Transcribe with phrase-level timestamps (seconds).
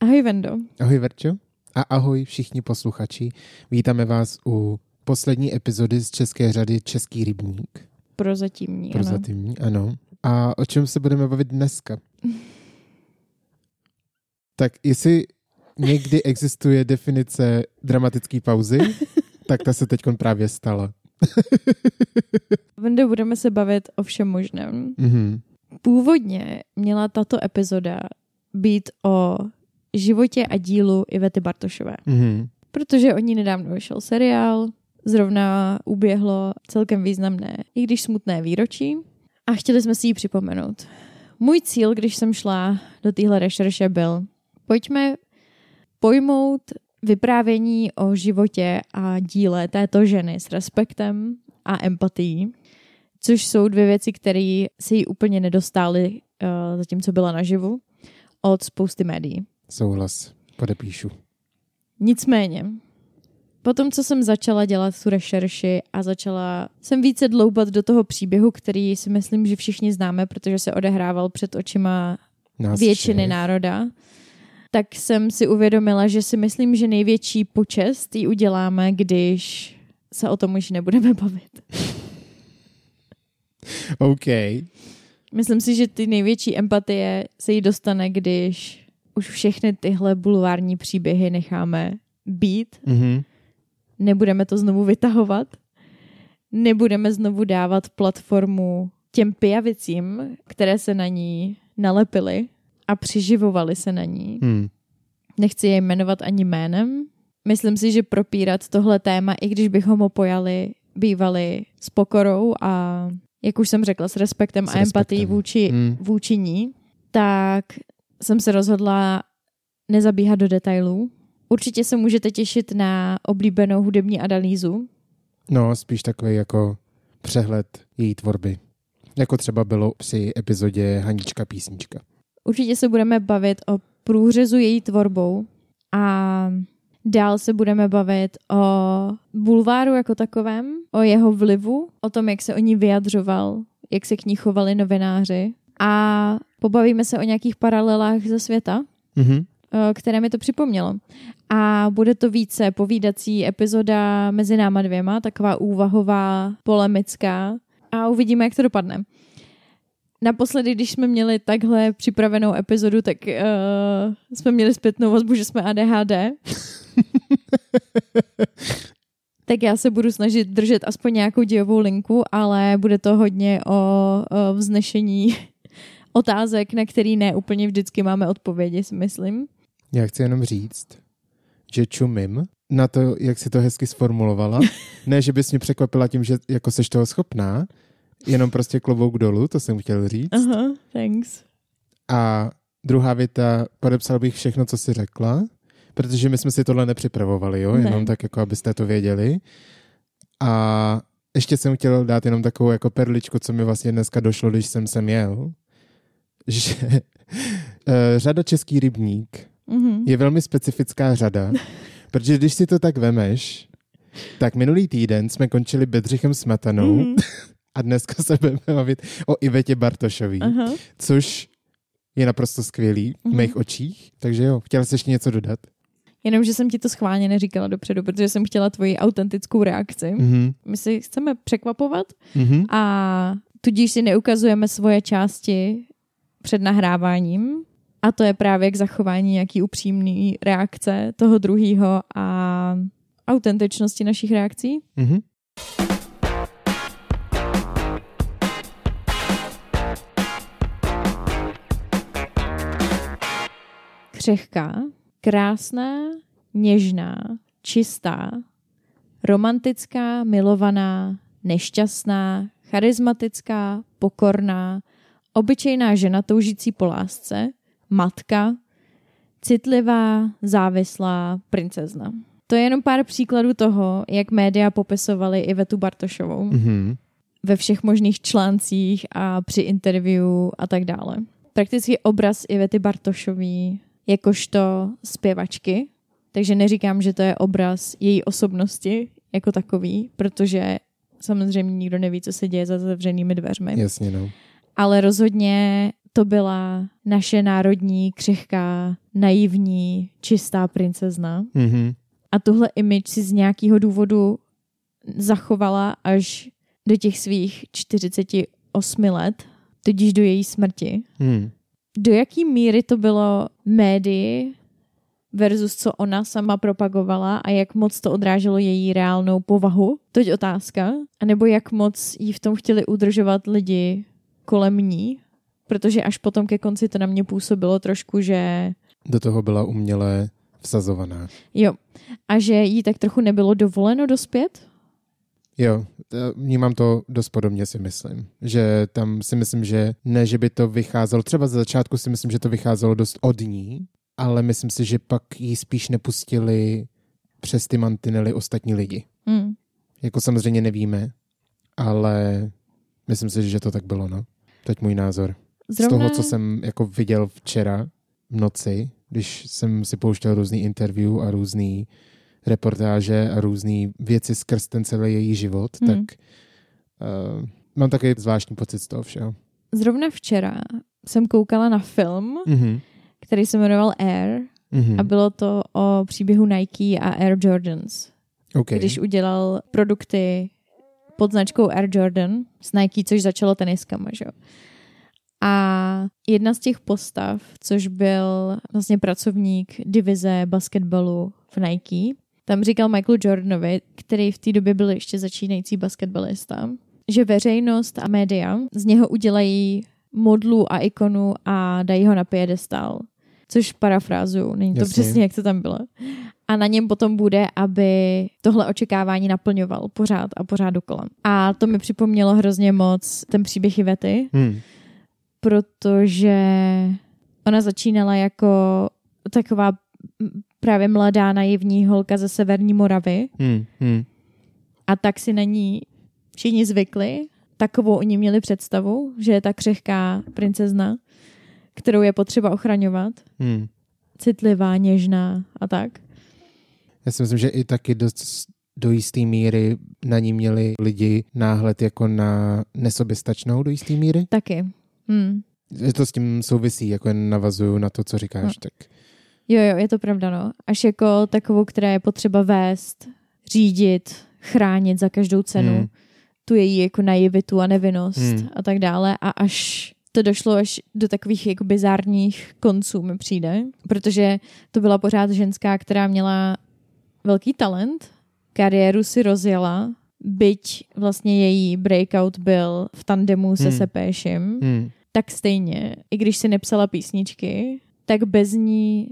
[0.00, 0.58] Ahoj Vendo.
[0.80, 1.28] Ahoj Verčo
[1.74, 3.28] a ahoj všichni posluchači.
[3.70, 7.88] Vítáme vás u poslední epizody z české řady Český rybník.
[8.16, 9.80] Prozatímní, Prozatímní, ano.
[9.80, 9.94] ano.
[10.22, 11.98] A o čem se budeme bavit dneska?
[14.56, 15.26] tak jestli
[15.78, 18.78] někdy existuje definice dramatické pauzy,
[19.46, 20.92] tak ta se teď právě stala.
[22.76, 24.94] Vende, budeme se bavit o všem možném.
[24.98, 25.40] Mm-hmm.
[25.82, 28.00] Původně měla tato epizoda
[28.54, 29.38] být o
[29.94, 31.96] životě a dílu Ivety Bartošové.
[32.06, 32.48] Mm-hmm.
[32.70, 34.68] Protože o ní nedávno vyšel seriál,
[35.04, 38.96] zrovna uběhlo celkem významné, i když smutné výročí
[39.46, 40.86] a chtěli jsme si ji připomenout.
[41.38, 44.24] Můj cíl, když jsem šla do téhle rešerše, byl
[44.66, 45.14] pojďme
[46.00, 46.62] pojmout
[47.02, 52.52] vyprávění o životě a díle této ženy s respektem a empatií,
[53.20, 57.78] což jsou dvě věci, které se jí úplně nedostály uh, zatímco byla naživu
[58.42, 59.46] od spousty médií.
[59.70, 61.10] Souhlas, podepíšu.
[62.00, 62.64] Nicméně,
[63.62, 68.50] potom, co jsem začala dělat tu rešerši a začala jsem více dloubat do toho příběhu,
[68.50, 72.18] který si myslím, že všichni známe, protože se odehrával před očima
[72.58, 73.30] Nás většiny všech.
[73.30, 73.88] národa,
[74.70, 79.74] tak jsem si uvědomila, že si myslím, že největší počest ji uděláme, když
[80.12, 81.62] se o tom už nebudeme bavit.
[83.98, 84.26] OK.
[85.34, 88.77] Myslím si, že ty největší empatie se jí dostane, když
[89.18, 91.94] už všechny tyhle bulvární příběhy necháme
[92.26, 92.76] být.
[92.86, 93.24] Mm-hmm.
[93.98, 95.48] Nebudeme to znovu vytahovat.
[96.52, 102.48] Nebudeme znovu dávat platformu těm pijavicím, které se na ní nalepily
[102.88, 104.38] a přiživovali se na ní.
[104.42, 104.68] Hmm.
[105.38, 107.04] Nechci je jmenovat ani jménem.
[107.48, 113.08] Myslím si, že propírat tohle téma, i když bychom ho pojali, bývali s pokorou a
[113.42, 115.96] jak už jsem řekla, s respektem s a empatií vůči, hmm.
[116.00, 116.72] vůči ní,
[117.10, 117.64] tak
[118.22, 119.22] jsem se rozhodla
[119.90, 121.10] nezabíhat do detailů.
[121.48, 124.88] Určitě se můžete těšit na oblíbenou hudební analýzu.
[125.50, 126.76] No, spíš takový jako
[127.22, 127.66] přehled
[127.98, 128.58] její tvorby.
[129.18, 132.00] Jako třeba bylo při epizodě Hanička písnička.
[132.44, 135.46] Určitě se budeme bavit o průřezu její tvorbou
[135.92, 136.52] a
[137.04, 138.62] dál se budeme bavit o
[139.34, 144.16] bulváru jako takovém, o jeho vlivu, o tom, jak se o ní vyjadřoval, jak se
[144.16, 148.84] k ní chovali novináři a pobavíme se o nějakých paralelách ze světa,
[149.16, 149.44] mm-hmm.
[149.94, 150.94] které mi to připomnělo.
[151.50, 157.58] A bude to více povídací epizoda mezi náma dvěma, taková úvahová, polemická
[157.92, 159.04] a uvidíme, jak to dopadne.
[160.22, 165.62] Naposledy, když jsme měli takhle připravenou epizodu, tak uh, jsme měli zpětnou vazbu, že jsme
[165.62, 166.12] ADHD.
[169.44, 173.72] tak já se budu snažit držet aspoň nějakou dějovou linku, ale bude to hodně o,
[173.72, 175.36] o vznešení
[176.12, 179.46] otázek, na který ne úplně vždycky máme odpovědi, si myslím.
[179.92, 180.86] Já chci jenom říct,
[181.74, 184.60] že čumím na to, jak si to hezky sformulovala.
[185.06, 187.66] ne, že bys mě překvapila tím, že jako seš toho schopná,
[188.26, 190.32] Jenom prostě klobouk dolů, to jsem chtěl říct.
[190.32, 191.42] Aha, thanks.
[192.08, 192.50] A
[192.84, 195.44] druhá věta, podepsal bych všechno, co jsi řekla,
[195.94, 197.80] protože my jsme si tohle nepřipravovali, jo, ne.
[197.80, 199.38] jenom tak, jako abyste to věděli.
[200.40, 201.00] A
[201.36, 204.86] ještě jsem chtěl dát jenom takovou jako perličku, co mi vlastně dneska došlo, když jsem
[204.86, 205.52] sem jel,
[206.48, 210.02] že uh, řada Český rybník mm-hmm.
[210.06, 211.52] je velmi specifická řada,
[212.10, 213.68] protože když si to tak vemeš,
[214.38, 217.22] tak minulý týden jsme končili Bedřichem Smetanou, mm-hmm.
[217.74, 220.76] a dneska se budeme bavit o Ivetě Bartošový, uh-huh.
[220.98, 221.48] což
[222.16, 223.36] je naprosto skvělý v uh-huh.
[223.36, 224.10] mých očích.
[224.18, 225.58] Takže jo, chtěla jsi ještě něco dodat?
[226.24, 230.06] Jenom, že jsem ti to schválně neříkala dopředu, protože jsem chtěla tvoji autentickou reakci.
[230.06, 230.54] Uh-huh.
[230.66, 232.06] My si chceme překvapovat
[232.36, 232.66] uh-huh.
[232.70, 235.86] a tudíž si neukazujeme svoje části
[236.42, 237.64] před nahráváním
[238.02, 242.76] a to je právě k zachování nějaký upřímný reakce toho druhého a
[243.28, 244.78] autentičnosti našich reakcí.
[244.98, 245.22] Uh-huh.
[254.28, 254.82] křehká,
[255.20, 255.98] krásná,
[256.54, 257.16] něžná,
[257.62, 258.30] čistá,
[259.24, 264.80] romantická, milovaná, nešťastná, charismatická, pokorná,
[265.38, 267.48] obyčejná žena toužící po lásce,
[267.90, 268.56] matka,
[269.42, 272.12] citlivá, závislá princezna.
[272.46, 276.50] To je jenom pár příkladů toho, jak média popisovaly Ivetu Bartošovou.
[276.50, 276.96] Mm-hmm.
[277.42, 280.26] Ve všech možných článcích a při interview
[280.58, 281.16] a tak dále.
[281.52, 285.88] Prakticky obraz Ivety Bartošový jakožto zpěvačky,
[286.32, 290.78] takže neříkám, že to je obraz její osobnosti jako takový, protože
[291.20, 293.80] samozřejmě nikdo neví, co se děje za zavřenými dveřmi.
[293.80, 294.30] Jasně, no.
[294.78, 301.42] Ale rozhodně to byla naše národní, křehká, naivní, čistá princezna.
[301.42, 301.94] Mm-hmm.
[302.32, 304.38] A tuhle image si z nějakého důvodu
[305.16, 306.50] zachovala až
[306.88, 309.44] do těch svých 48 let,
[309.84, 311.02] tudíž do její smrti.
[311.18, 311.50] Mm.
[311.98, 314.54] Do jaký míry to bylo médii
[315.32, 319.98] versus co ona sama propagovala a jak moc to odráželo její reálnou povahu?
[320.12, 320.92] To je otázka.
[321.20, 324.04] A nebo jak moc jí v tom chtěli udržovat lidi
[324.48, 325.18] kolem ní?
[325.66, 328.72] Protože až potom ke konci to na mě působilo trošku, že...
[329.08, 330.30] Do toho byla uměle
[330.60, 331.28] vsazovaná.
[331.54, 331.74] Jo.
[332.28, 334.68] A že jí tak trochu nebylo dovoleno dospět?
[335.58, 335.86] Jo,
[336.36, 338.26] vnímám to dost podobně si myslím.
[338.42, 342.30] Že tam si myslím, že ne, že by to vycházelo, třeba za začátku si myslím,
[342.30, 343.86] že to vycházelo dost od ní,
[344.16, 346.86] ale myslím si, že pak jí spíš nepustili
[347.40, 349.04] přes ty mantinely ostatní lidi.
[349.26, 349.52] Mm.
[350.02, 351.10] Jako samozřejmě nevíme,
[351.76, 352.50] ale
[353.08, 354.24] myslím si, že to tak bylo, no.
[354.64, 355.34] Teď můj názor.
[355.68, 355.96] Zrovna...
[355.96, 357.88] Z toho, co jsem jako viděl včera
[358.30, 361.86] v noci, když jsem si pouštěl různý interview a různý
[362.46, 365.88] reportáže a různé věci skrz ten celý její život, hmm.
[365.88, 366.18] tak
[367.38, 369.34] uh, mám takový zvláštní pocit z toho všeho.
[369.72, 370.60] Zrovna včera
[371.06, 372.80] jsem koukala na film, mm-hmm.
[373.20, 374.40] který se jmenoval Air
[374.72, 375.00] mm-hmm.
[375.00, 378.08] a bylo to o příběhu Nike a Air Jordans.
[378.54, 378.78] Okay.
[378.78, 380.50] Když udělal produkty
[381.18, 384.32] pod značkou Air Jordan s Nike, což začalo teniskama, že jo.
[385.40, 392.88] A jedna z těch postav, což byl vlastně pracovník divize basketbalu v Nike, tam říkal
[392.88, 396.70] Michael Jordanovi, který v té době byl ještě začínající basketbalista,
[397.08, 399.82] že veřejnost a média z něho udělají
[400.12, 403.00] modlu a ikonu a dají ho na piedestal.
[403.48, 404.92] Což parafrázuju, není to Jasně.
[404.92, 405.78] přesně, jak to tam bylo.
[406.48, 411.04] A na něm potom bude, aby tohle očekávání naplňoval pořád a pořád dokola.
[411.24, 414.60] A to mi připomnělo hrozně moc ten příběh Ivety, hmm.
[415.40, 416.38] protože
[417.46, 418.48] ona začínala jako
[419.30, 419.72] taková
[420.60, 423.28] právě mladá naivní holka ze Severní Moravy.
[423.38, 424.04] Hmm, hmm.
[424.86, 425.80] A tak si na ní
[426.36, 427.26] všichni zvykli.
[427.56, 430.96] Takovou oni měli představu, že je ta křehká princezna,
[431.78, 433.12] kterou je potřeba ochraňovat.
[433.38, 433.66] Hmm.
[434.18, 435.98] Citlivá, něžná a tak.
[437.06, 438.46] Já si myslím, že i taky dost
[438.76, 444.26] do jisté míry na ní měli lidi náhled jako na nesoběstačnou do jisté míry.
[444.28, 444.64] Taky.
[445.08, 445.40] Hmm.
[445.86, 448.44] Že to s tím souvisí, jako jen navazuju na to, co říkáš.
[448.44, 448.52] No.
[448.60, 448.72] Tak.
[449.48, 450.52] Jo, jo, je to pravda, no.
[450.66, 453.08] Až jako takovou, která je potřeba vést,
[453.50, 455.76] řídit, chránit za každou cenu.
[455.76, 455.88] Hmm.
[456.44, 458.48] Tu její jako naivitu a nevinnost hmm.
[458.56, 459.18] a tak dále.
[459.20, 464.38] A až to došlo až do takových jako bizárních konců mi přijde, protože
[464.70, 466.56] to byla pořád ženská, která měla
[467.24, 468.10] velký talent,
[468.52, 473.78] kariéru si rozjela, byť vlastně její breakout byl v tandemu se hmm.
[473.78, 474.90] Sepéšem, hmm.
[475.12, 479.08] tak stejně, i když si nepsala písničky, tak bez ní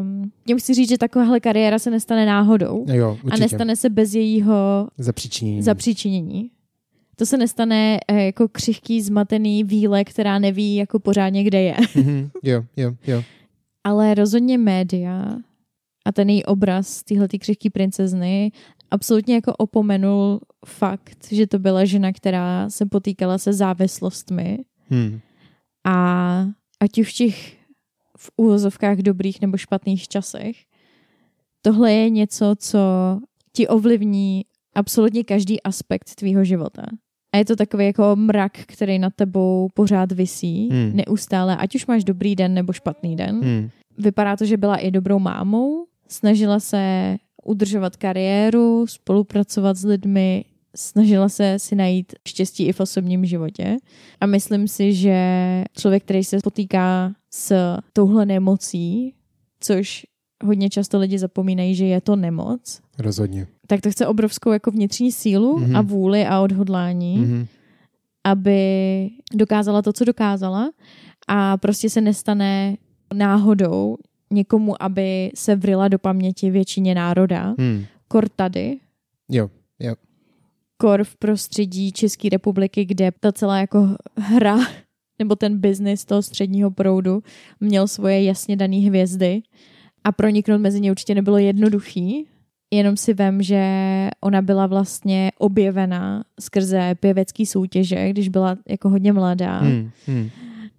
[0.00, 4.14] Um, já musím říct, že takováhle kariéra se nestane náhodou jo, a nestane se bez
[4.14, 5.62] jejího zapříčinění.
[5.62, 6.50] zapříčinění.
[7.18, 11.74] To se nestane eh, jako křihký, zmatený víle, která neví jako pořádně, kde je.
[11.74, 12.30] Mm-hmm.
[12.42, 13.22] Jo, jo, jo.
[13.84, 15.36] Ale rozhodně média
[16.04, 18.52] a ten její obraz téhle křihký princezny
[18.90, 24.58] absolutně jako opomenul fakt, že to byla žena, která se potýkala se závislostmi
[24.90, 25.20] hmm.
[25.86, 26.46] a
[26.80, 27.58] ať už v těch
[28.18, 30.56] v úvozovkách dobrých nebo špatných časech.
[31.62, 32.78] Tohle je něco, co
[33.52, 34.44] ti ovlivní
[34.74, 36.82] absolutně každý aspekt tvýho života.
[37.32, 40.90] A je to takový jako mrak, který nad tebou pořád visí, hmm.
[40.94, 43.40] neustále, ať už máš dobrý den nebo špatný den.
[43.40, 43.68] Hmm.
[43.98, 50.44] Vypadá to, že byla i dobrou mámou, snažila se udržovat kariéru, spolupracovat s lidmi,
[50.76, 53.76] snažila se si najít štěstí i v osobním životě.
[54.20, 55.18] A myslím si, že
[55.78, 59.14] člověk, který se potýká s touhle nemocí,
[59.60, 60.06] což
[60.44, 62.80] hodně často lidi zapomínají, že je to nemoc.
[62.98, 63.46] Rozhodně.
[63.66, 65.78] Tak to chce obrovskou jako vnitřní sílu mm-hmm.
[65.78, 67.46] a vůli a odhodlání, mm-hmm.
[68.24, 70.70] aby dokázala to, co dokázala
[71.28, 72.76] a prostě se nestane
[73.14, 73.96] náhodou
[74.30, 77.54] někomu, aby se vrila do paměti většině národa.
[77.58, 77.84] Hmm.
[78.08, 78.78] Kor tady.
[79.28, 79.94] Jo, jo.
[80.76, 84.58] Kor v prostředí České republiky, kde ta celá jako hra
[85.18, 87.22] nebo ten biznis toho středního proudu
[87.60, 89.42] měl svoje jasně dané hvězdy
[90.08, 92.26] a proniknout mezi ně určitě nebylo jednoduchý.
[92.70, 93.62] Jenom si vem, že
[94.20, 99.58] ona byla vlastně objevena skrze pěvecký soutěže, když byla jako hodně mladá.
[99.58, 100.30] Hmm, hmm.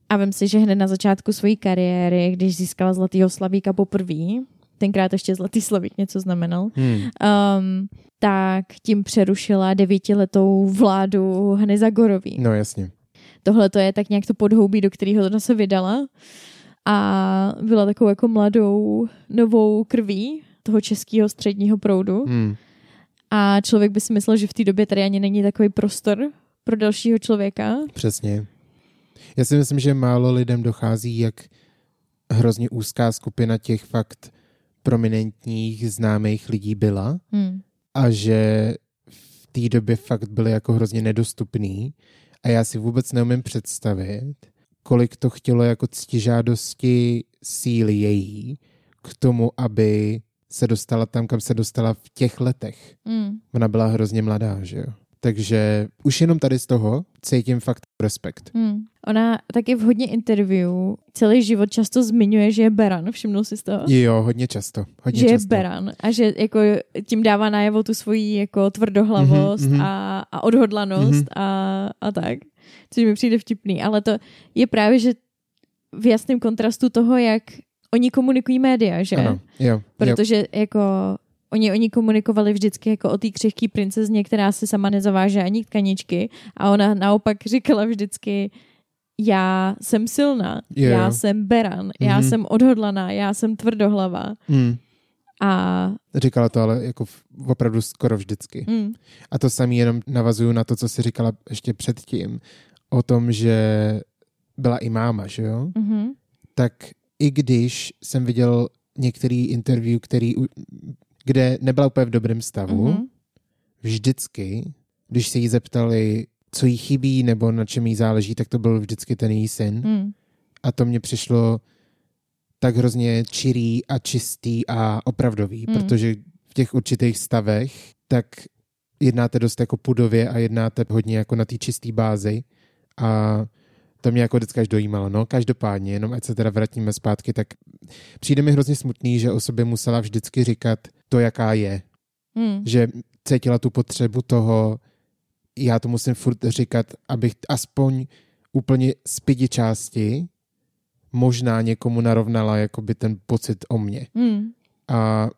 [0.09, 4.25] A vem si, že hned na začátku své kariéry, když získala Zlatýho slavíka poprvé,
[4.77, 6.95] tenkrát ještě Zlatý slavík něco znamenal, hmm.
[6.95, 7.87] um,
[8.19, 12.37] tak tím přerušila devítiletou vládu Hany Zagorový.
[12.39, 12.91] No jasně.
[13.43, 16.07] tohle to je tak nějak to podhoubí, do kterého ona se vydala
[16.85, 22.25] a byla takovou jako mladou novou krví toho českého středního proudu.
[22.25, 22.55] Hmm.
[23.31, 26.31] A člověk by si myslel, že v té době tady ani není takový prostor
[26.63, 27.77] pro dalšího člověka.
[27.93, 28.45] Přesně.
[29.37, 31.35] Já si myslím, že málo lidem dochází, jak
[32.31, 34.33] hrozně úzká skupina těch fakt
[34.83, 37.61] prominentních známých lidí byla hmm.
[37.93, 38.73] a že
[39.09, 41.93] v té době fakt byly jako hrozně nedostupný
[42.43, 44.35] a já si vůbec neumím představit,
[44.83, 48.57] kolik to chtělo jako ctižádosti síly její
[49.03, 50.21] k tomu, aby
[50.51, 52.95] se dostala tam, kam se dostala v těch letech.
[53.05, 53.31] Mm.
[53.53, 54.93] Ona byla hrozně mladá, že jo?
[55.21, 58.51] Takže už jenom tady z toho cítím fakt respekt.
[58.55, 58.83] Hmm.
[59.07, 60.71] Ona taky v hodně interview
[61.13, 63.83] celý život často zmiňuje, že je beran, všimnul si z toho?
[63.87, 64.85] Jo, hodně často.
[65.03, 65.55] Hodně že často.
[65.55, 66.59] je beran a že jako
[67.05, 71.41] tím dává najevo tu svoji jako tvrdohlavost mm-hmm, a, a odhodlanost mm-hmm.
[71.41, 72.39] a, a tak.
[72.93, 74.17] Což mi přijde vtipný, ale to
[74.55, 75.11] je právě, že
[75.93, 77.43] v jasném kontrastu toho, jak
[77.93, 79.15] oni komunikují média, že?
[79.15, 79.81] Ano, jo.
[79.97, 80.43] Protože jo.
[80.53, 80.79] jako
[81.51, 86.29] Oni, oni komunikovali vždycky jako o té křehké princezně, která si sama nezaváže ani tkaničky
[86.57, 88.51] a ona naopak říkala vždycky
[89.19, 90.99] já jsem silná, yeah.
[90.99, 92.07] já jsem beran, mm-hmm.
[92.07, 92.29] já mhm.
[92.29, 94.35] jsem odhodlaná, já jsem tvrdohlava.
[94.47, 94.77] Mm.
[95.41, 95.91] A...
[96.15, 97.05] Říkala to ale jako
[97.47, 98.65] opravdu skoro vždycky.
[98.69, 98.93] Mm.
[99.31, 102.39] A to samý jenom navazuju na to, co jsi říkala ještě předtím,
[102.89, 103.55] o tom, že
[104.57, 105.71] byla i máma, že jo?
[105.75, 106.07] Mm-hmm.
[106.55, 106.73] Tak
[107.19, 110.33] i když jsem viděl některý interview, který
[111.25, 113.07] kde nebyla úplně v dobrém stavu, mm-hmm.
[113.81, 114.73] vždycky,
[115.07, 118.79] když se jí zeptali, co jí chybí nebo na čem jí záleží, tak to byl
[118.79, 119.81] vždycky ten její syn.
[119.85, 120.11] Mm.
[120.63, 121.61] A to mně přišlo
[122.59, 125.73] tak hrozně čirý a čistý a opravdový, mm.
[125.73, 126.15] protože
[126.47, 128.25] v těch určitých stavech tak
[128.99, 132.43] jednáte dost jako pudově a jednáte hodně jako na té čisté bázi
[132.99, 133.45] a
[134.01, 135.09] to mě jako vždycky až dojímalo.
[135.09, 137.47] No, každopádně, jenom ať se teda vrátíme zpátky, tak
[138.19, 140.79] přijde mi hrozně smutný, že o sobě musela vždycky říkat
[141.09, 141.81] to, jaká je.
[142.35, 142.63] Hmm.
[142.65, 142.87] Že
[143.23, 144.79] cítila tu potřebu toho,
[145.57, 148.05] já to musím furt říkat, abych aspoň
[148.53, 150.27] úplně z pěti části
[151.11, 154.07] možná někomu narovnala jakoby ten pocit o mně.
[154.15, 154.51] Hmm.
[154.87, 155.29] A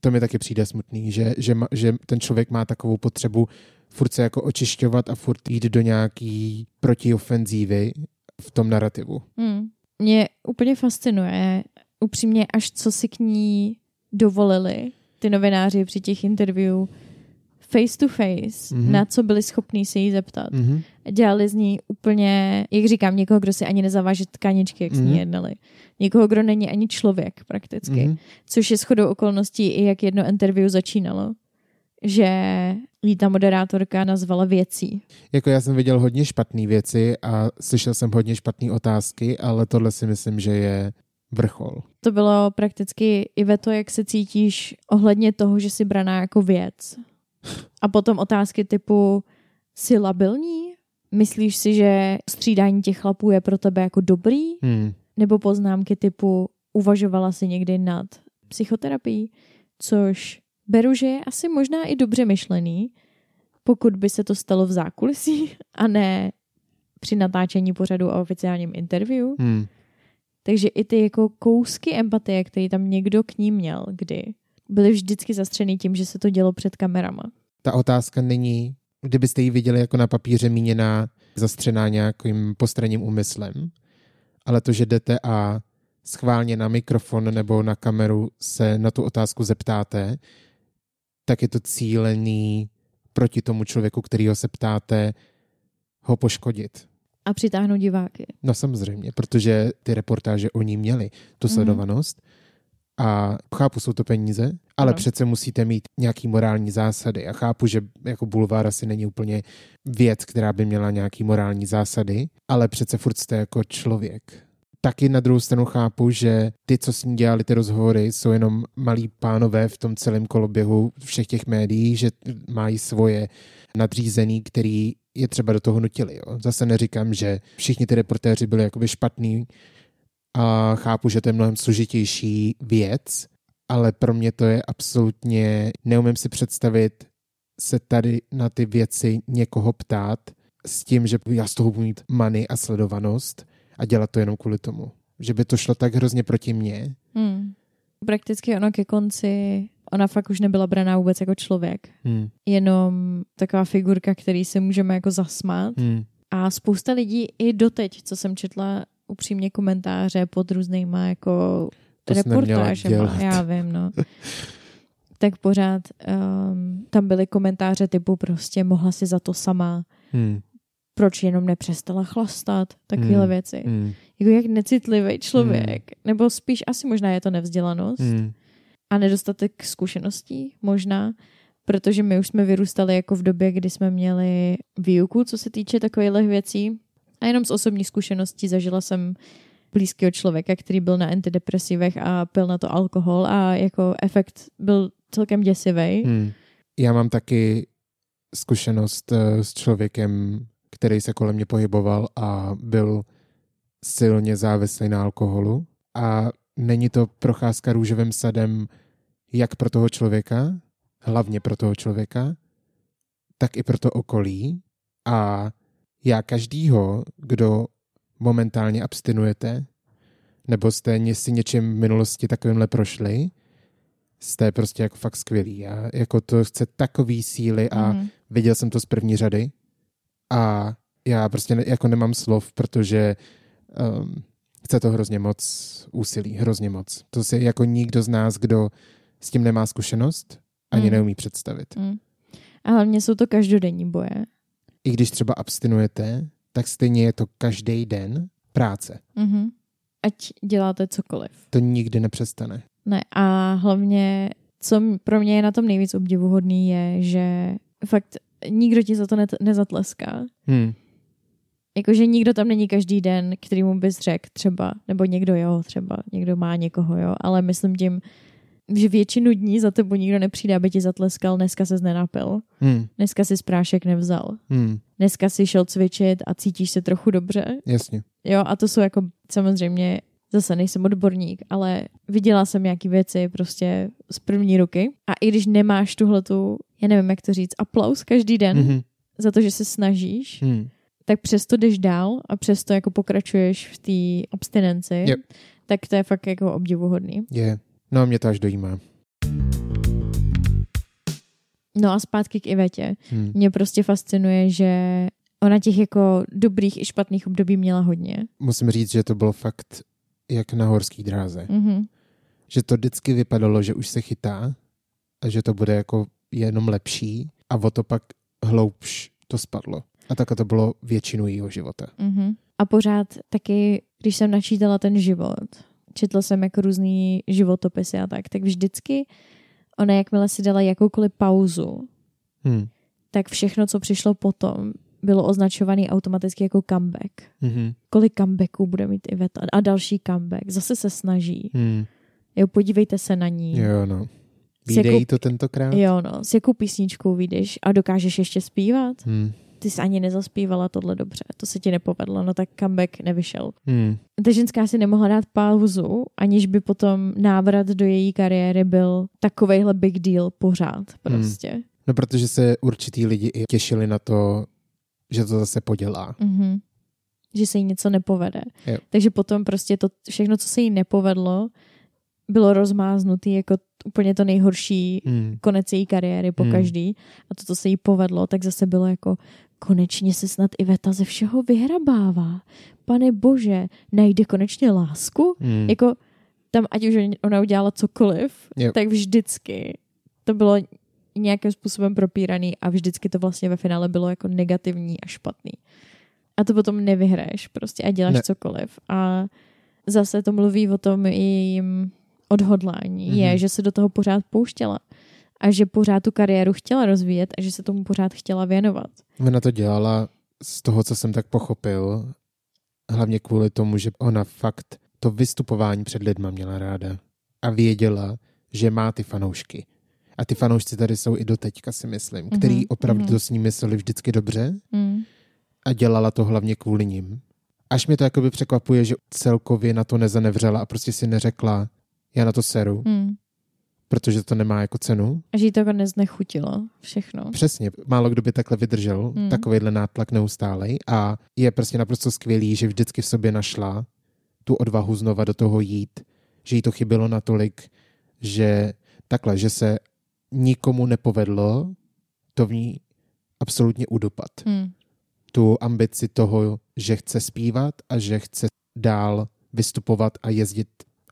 [0.00, 3.48] to mi taky přijde smutný, že, že, že ten člověk má takovou potřebu
[3.88, 7.92] furt se jako očišťovat a furt jít do nějaký protiofenzívy
[8.40, 9.22] v tom narrativu.
[9.36, 9.68] Hmm.
[9.98, 11.64] Mě úplně fascinuje
[12.00, 13.76] upřímně, až co si k ní
[14.12, 16.86] dovolili ty novináři při těch interview
[17.60, 18.90] face to face, mm-hmm.
[18.90, 20.52] na co byli schopní se jí zeptat.
[20.52, 20.82] Mm-hmm.
[21.12, 24.96] Dělali z ní úplně, jak říkám, někoho, kdo si ani nezaváže tkaničky, jak mm-hmm.
[24.96, 25.18] s ní mhm.
[25.18, 25.54] jednali.
[26.00, 27.94] Někoho, kdo není ani člověk prakticky.
[27.94, 28.18] Mm-hmm.
[28.46, 31.34] Což je shodou okolností i jak jedno interview začínalo.
[32.02, 32.28] Že
[33.02, 35.02] jí ta moderátorka nazvala věcí.
[35.32, 39.92] Jako já jsem viděl hodně špatné věci a slyšel jsem hodně špatné otázky, ale tohle
[39.92, 40.92] si myslím, že je
[41.32, 41.82] vrchol.
[42.00, 46.42] To bylo prakticky i ve to, jak se cítíš ohledně toho, že jsi braná jako
[46.42, 46.96] věc.
[47.82, 49.24] A potom otázky typu,
[49.74, 50.74] jsi labilní?
[51.12, 54.42] Myslíš si, že střídání těch chlapů je pro tebe jako dobrý?
[54.62, 54.92] Hmm.
[55.16, 58.06] Nebo poznámky typu, uvažovala si někdy nad
[58.48, 59.32] psychoterapií?
[59.78, 62.90] Což beru, že je asi možná i dobře myšlený,
[63.64, 66.32] pokud by se to stalo v zákulisí a ne
[67.00, 69.28] při natáčení pořadu a oficiálním interview.
[69.38, 69.66] Hmm.
[70.42, 74.22] Takže i ty jako kousky empatie, které tam někdo k ní měl, kdy
[74.68, 77.22] byly vždycky zastřený tím, že se to dělo před kamerama.
[77.62, 83.70] Ta otázka není, kdybyste ji viděli jako na papíře míněná, zastřená nějakým postranním úmyslem,
[84.46, 85.60] ale to, že jdete a
[86.04, 90.16] schválně na mikrofon nebo na kameru se na tu otázku zeptáte,
[91.28, 92.70] tak je to cílený
[93.12, 95.12] proti tomu člověku, kterýho se ptáte,
[96.02, 96.88] ho poškodit
[97.28, 98.26] a přitáhnout diváky.
[98.42, 101.54] No samozřejmě, protože ty reportáže oni měli tu mhm.
[101.54, 103.06] sledovanost mm.
[103.06, 104.96] a chápu, jsou to peníze, ale no.
[104.96, 109.42] přece musíte mít nějaký morální zásady a chápu, že jako bulvár asi není úplně
[109.84, 114.47] věc, která by měla nějaký morální zásady, ale přece furt jste jako člověk.
[114.80, 118.64] Taky na druhou stranu chápu, že ty, co s ní dělali ty rozhovory, jsou jenom
[118.76, 122.10] malí pánové v tom celém koloběhu všech těch médií, že
[122.48, 123.28] mají svoje
[123.76, 126.16] nadřízený, který je třeba do toho nutili.
[126.16, 126.38] Jo.
[126.42, 129.46] Zase neříkám, že všichni ty reportéři byli jakoby špatní
[130.36, 133.26] a chápu, že to je mnohem složitější věc,
[133.70, 137.04] ale pro mě to je absolutně, neumím si představit
[137.60, 140.20] se tady na ty věci někoho ptát
[140.66, 143.46] s tím, že já z toho budu mít money a sledovanost
[143.78, 144.92] a dělat to jenom kvůli tomu.
[145.18, 146.94] Že by to šlo tak hrozně proti mně.
[147.14, 147.52] Hmm.
[148.06, 151.88] Prakticky ono ke konci ona fakt už nebyla braná vůbec jako člověk.
[152.04, 152.28] Hmm.
[152.46, 155.74] Jenom taková figurka, který se můžeme jako zasmát.
[155.78, 156.04] Hmm.
[156.30, 161.30] A spousta lidí i doteď, co jsem četla upřímně komentáře pod různýma jako
[162.04, 163.90] To neměla reportážema, já vím, no.
[165.18, 170.40] tak pořád um, tam byly komentáře typu prostě mohla si za to sama, Hmm.
[170.98, 173.28] Proč jenom nepřestala chlastat, takovéhle Hmm.
[173.28, 173.62] věci.
[173.66, 173.92] Hmm.
[174.18, 178.32] Jako jak necitlivý člověk, nebo spíš asi možná je to nevzdělanost Hmm.
[178.90, 181.12] a nedostatek zkušeností možná,
[181.64, 185.80] protože my už jsme vyrůstali jako v době, kdy jsme měli výuku, co se týče
[185.80, 186.78] takových věcí.
[187.20, 189.14] A jenom z osobní zkušeností zažila jsem
[189.72, 194.90] blízkého člověka, který byl na antidepresivech a pil na to alkohol a jako efekt byl
[195.10, 196.02] celkem děsivý.
[196.06, 196.32] Hmm.
[196.78, 197.66] Já mám taky
[198.34, 200.40] zkušenost eh, s člověkem,
[200.78, 203.02] který se kolem mě pohyboval a byl
[203.84, 205.66] silně závislý na alkoholu.
[205.94, 208.68] A není to procházka růžovým sadem
[209.32, 210.60] jak pro toho člověka,
[211.00, 212.36] hlavně pro toho člověka,
[213.38, 214.62] tak i pro to okolí.
[215.06, 215.50] A
[216.04, 217.66] já každýho, kdo
[218.20, 219.64] momentálně abstinujete,
[220.48, 223.30] nebo jste si něčím v minulosti takovýmhle prošli,
[224.20, 225.58] jste prostě jako fakt skvělý.
[225.58, 228.08] Já, jako to chce takový síly a Mhm.
[228.30, 229.50] viděl jsem to z první řady
[230.32, 230.72] a
[231.06, 233.16] já prostě ne, jako nemám slov, protože
[234.00, 234.14] um,
[234.64, 235.42] chce to hrozně moc
[235.92, 237.04] úsilí, hrozně moc.
[237.10, 238.68] To si jako nikdo z nás, kdo
[239.20, 240.38] s tím nemá zkušenost,
[240.70, 240.90] ani Mm.
[240.90, 241.76] neumí představit.
[241.76, 241.96] Mm.
[242.64, 244.10] A hlavně jsou to každodenní boje.
[244.84, 248.98] I když třeba abstinujete, tak stejně je to každý den práce.
[249.16, 249.48] Mhm.
[250.02, 251.30] Ať děláte cokoliv.
[251.50, 252.62] To nikdy nepřestane.
[252.86, 254.30] Ne, a hlavně,
[254.60, 257.54] co pro mě je na tom nejvíc obdivuhodný, je, že
[257.86, 258.16] fakt
[258.48, 260.24] nikdo ti za to net- nezatleská.
[260.46, 260.72] Hmm.
[261.76, 266.36] Jakože nikdo tam není každý den, kterýmu bys řekl třeba, nebo někdo jo, třeba, někdo
[266.36, 268.00] má někoho, jo, ale myslím tím,
[268.74, 272.86] že většinu dní za tebou nikdo nepřijde, aby ti zatleskal, dneska se nenapil, Hmm.
[272.96, 274.78] dneska si sprášek nevzal, Hmm.
[274.98, 278.02] dneska si šel cvičit a cítíš se trochu dobře, Jasně.
[278.24, 279.02] jo, a to jsou jako
[279.32, 280.00] samozřejmě,
[280.32, 285.46] zase nejsem odborník, ale viděla jsem nějaký věci prostě z první ruky a i když
[285.46, 288.80] nemáš tuhletu, já nevím, jak to říct, aplaus každý den Mhm.
[289.18, 290.68] za to, že se snažíš, Hmm.
[291.04, 295.20] tak přesto jdeš dál a přesto jako pokračuješ v té abstinenci, Yep.
[295.66, 297.20] tak to je fakt jako obdivuhodný.
[297.30, 297.58] Je.
[297.90, 298.78] No a mě to až dojímá.
[301.80, 302.96] No a zpátky k Ivetě.
[303.10, 303.30] Hmm.
[303.34, 305.06] Mě prostě fascinuje, že
[305.42, 308.16] ona těch jako dobrých i špatných období měla hodně.
[308.38, 309.82] Musím říct, že to bylo fakt
[310.30, 311.46] jak na horský dráze.
[311.50, 311.86] Mhm.
[312.48, 314.54] Že to vždycky vypadalo, že už se chytá
[315.22, 318.02] a že to bude jako jenom lepší a o to pak
[318.44, 319.82] hloubš to spadlo.
[320.08, 321.86] A tak to bylo většinu jejího života.
[321.98, 322.34] Mhm.
[322.58, 325.48] A pořád taky, když jsem načítala ten život,
[325.94, 329.06] četla jsem jako různý životopisy a tak, tak vždycky
[329.78, 331.88] ona, jakmile si dala jakoukoliv pauzu,
[332.44, 332.68] Hmm.
[333.10, 337.12] tak všechno, co přišlo potom, bylo označované automaticky jako comeback.
[337.40, 337.72] Mhm.
[337.90, 340.50] Kolik comebacků bude mít Iveta a další comeback.
[340.50, 341.50] Zase se snaží.
[341.54, 341.84] Hmm.
[342.36, 343.58] Jo, podívejte se na ní.
[343.58, 344.06] Jo, no.
[344.68, 345.74] Výdej to tentokrát?
[345.74, 348.96] Jo, no, s jakou písničkou vyjdeš a dokážeš ještě zpívat?
[349.06, 349.32] Hmm.
[349.58, 353.50] Ty jsi ani nezaspívala tohle dobře, to se ti nepovedlo, no tak comeback nevyšel.
[353.66, 353.96] Hmm.
[354.24, 359.74] Ta ženská si nemohla dát pauzu, aniž by potom návrat do její kariéry byl takovejhle
[359.74, 361.62] big deal pořád prostě.
[361.86, 364.44] No, protože se určitý lidi i těšili na to,
[365.10, 366.16] že to zase podělá.
[366.20, 366.58] Mhm.
[367.34, 368.40] Že se jí něco nepovede.
[368.66, 368.78] Jo.
[368.90, 371.48] Takže potom prostě to všechno, co se jí nepovedlo,
[372.28, 375.36] bylo rozmáznutý jako úplně to nejhorší Hmm.
[375.40, 376.52] konec její kariéry po Hmm.
[376.52, 376.96] každý.
[377.30, 379.16] A to, co se jí povedlo, tak zase bylo jako
[379.58, 382.40] konečně se snad Iveta ze všeho vyhrabává.
[382.84, 385.36] Pane bože, najde konečně lásku?
[385.40, 385.66] Hmm.
[385.70, 385.94] Jako
[386.50, 388.72] tam, ať už ona udělala cokoliv, Jo.
[388.72, 389.78] tak vždycky
[390.24, 390.56] to bylo
[391.18, 395.52] nějakým způsobem propíraný a vždycky to vlastně ve finále bylo jako negativní a špatný.
[396.36, 398.22] A to potom nevyhraješ prostě a děláš ne.
[398.22, 398.78] cokoliv.
[398.88, 399.26] A
[399.86, 401.92] zase to mluví o tom jejím
[402.28, 403.16] odhodlání, Mhm.
[403.16, 403.22] mm-hmm.
[403.32, 404.78] je, že se do toho pořád pouštěla
[405.40, 408.90] a že pořád tu kariéru chtěla rozvíjet a že se tomu pořád chtěla věnovat.
[409.26, 410.08] Ona to dělala
[410.42, 412.12] z toho, co jsem tak pochopil,
[412.90, 416.98] hlavně kvůli tomu, že ona fakt to vystupování před lidma měla ráda
[417.42, 418.16] a věděla,
[418.52, 419.66] že má ty fanoušky.
[420.18, 423.12] A ty fanoušci tady jsou i doteďka, si myslím, Mhm, který opravdu mhm.
[423.12, 425.02] to s ní mysleli vždycky dobře Mm.
[425.66, 427.20] a dělala to hlavně kvůli ním.
[427.70, 431.68] Až mě to jakoby překvapuje, že celkově na to nezanevřela a prostě si neřekla,
[432.14, 433.14] já na to seru, Mm.
[433.88, 435.22] protože to nemá jako cenu.
[435.32, 437.30] A že jí to jako neznechutilo všechno.
[437.30, 439.28] Přesně, málo kdo by takhle vydržel, Hmm.
[439.30, 443.86] takovýhle nátlak neustálej a je prostě naprosto skvělý, že vždycky v sobě našla
[444.44, 446.00] tu odvahu znova do toho jít,
[446.44, 447.68] že jí to chybělo natolik,
[448.20, 448.72] že
[449.08, 449.78] takhle, že se
[450.32, 451.70] nikomu nepovedlo
[452.34, 452.80] to v ní
[453.40, 454.30] absolutně udupat.
[454.46, 454.70] Mm.
[455.32, 458.46] tu ambici toho, že chce zpívat a že chce
[458.78, 460.68] dál vystupovat a jezdit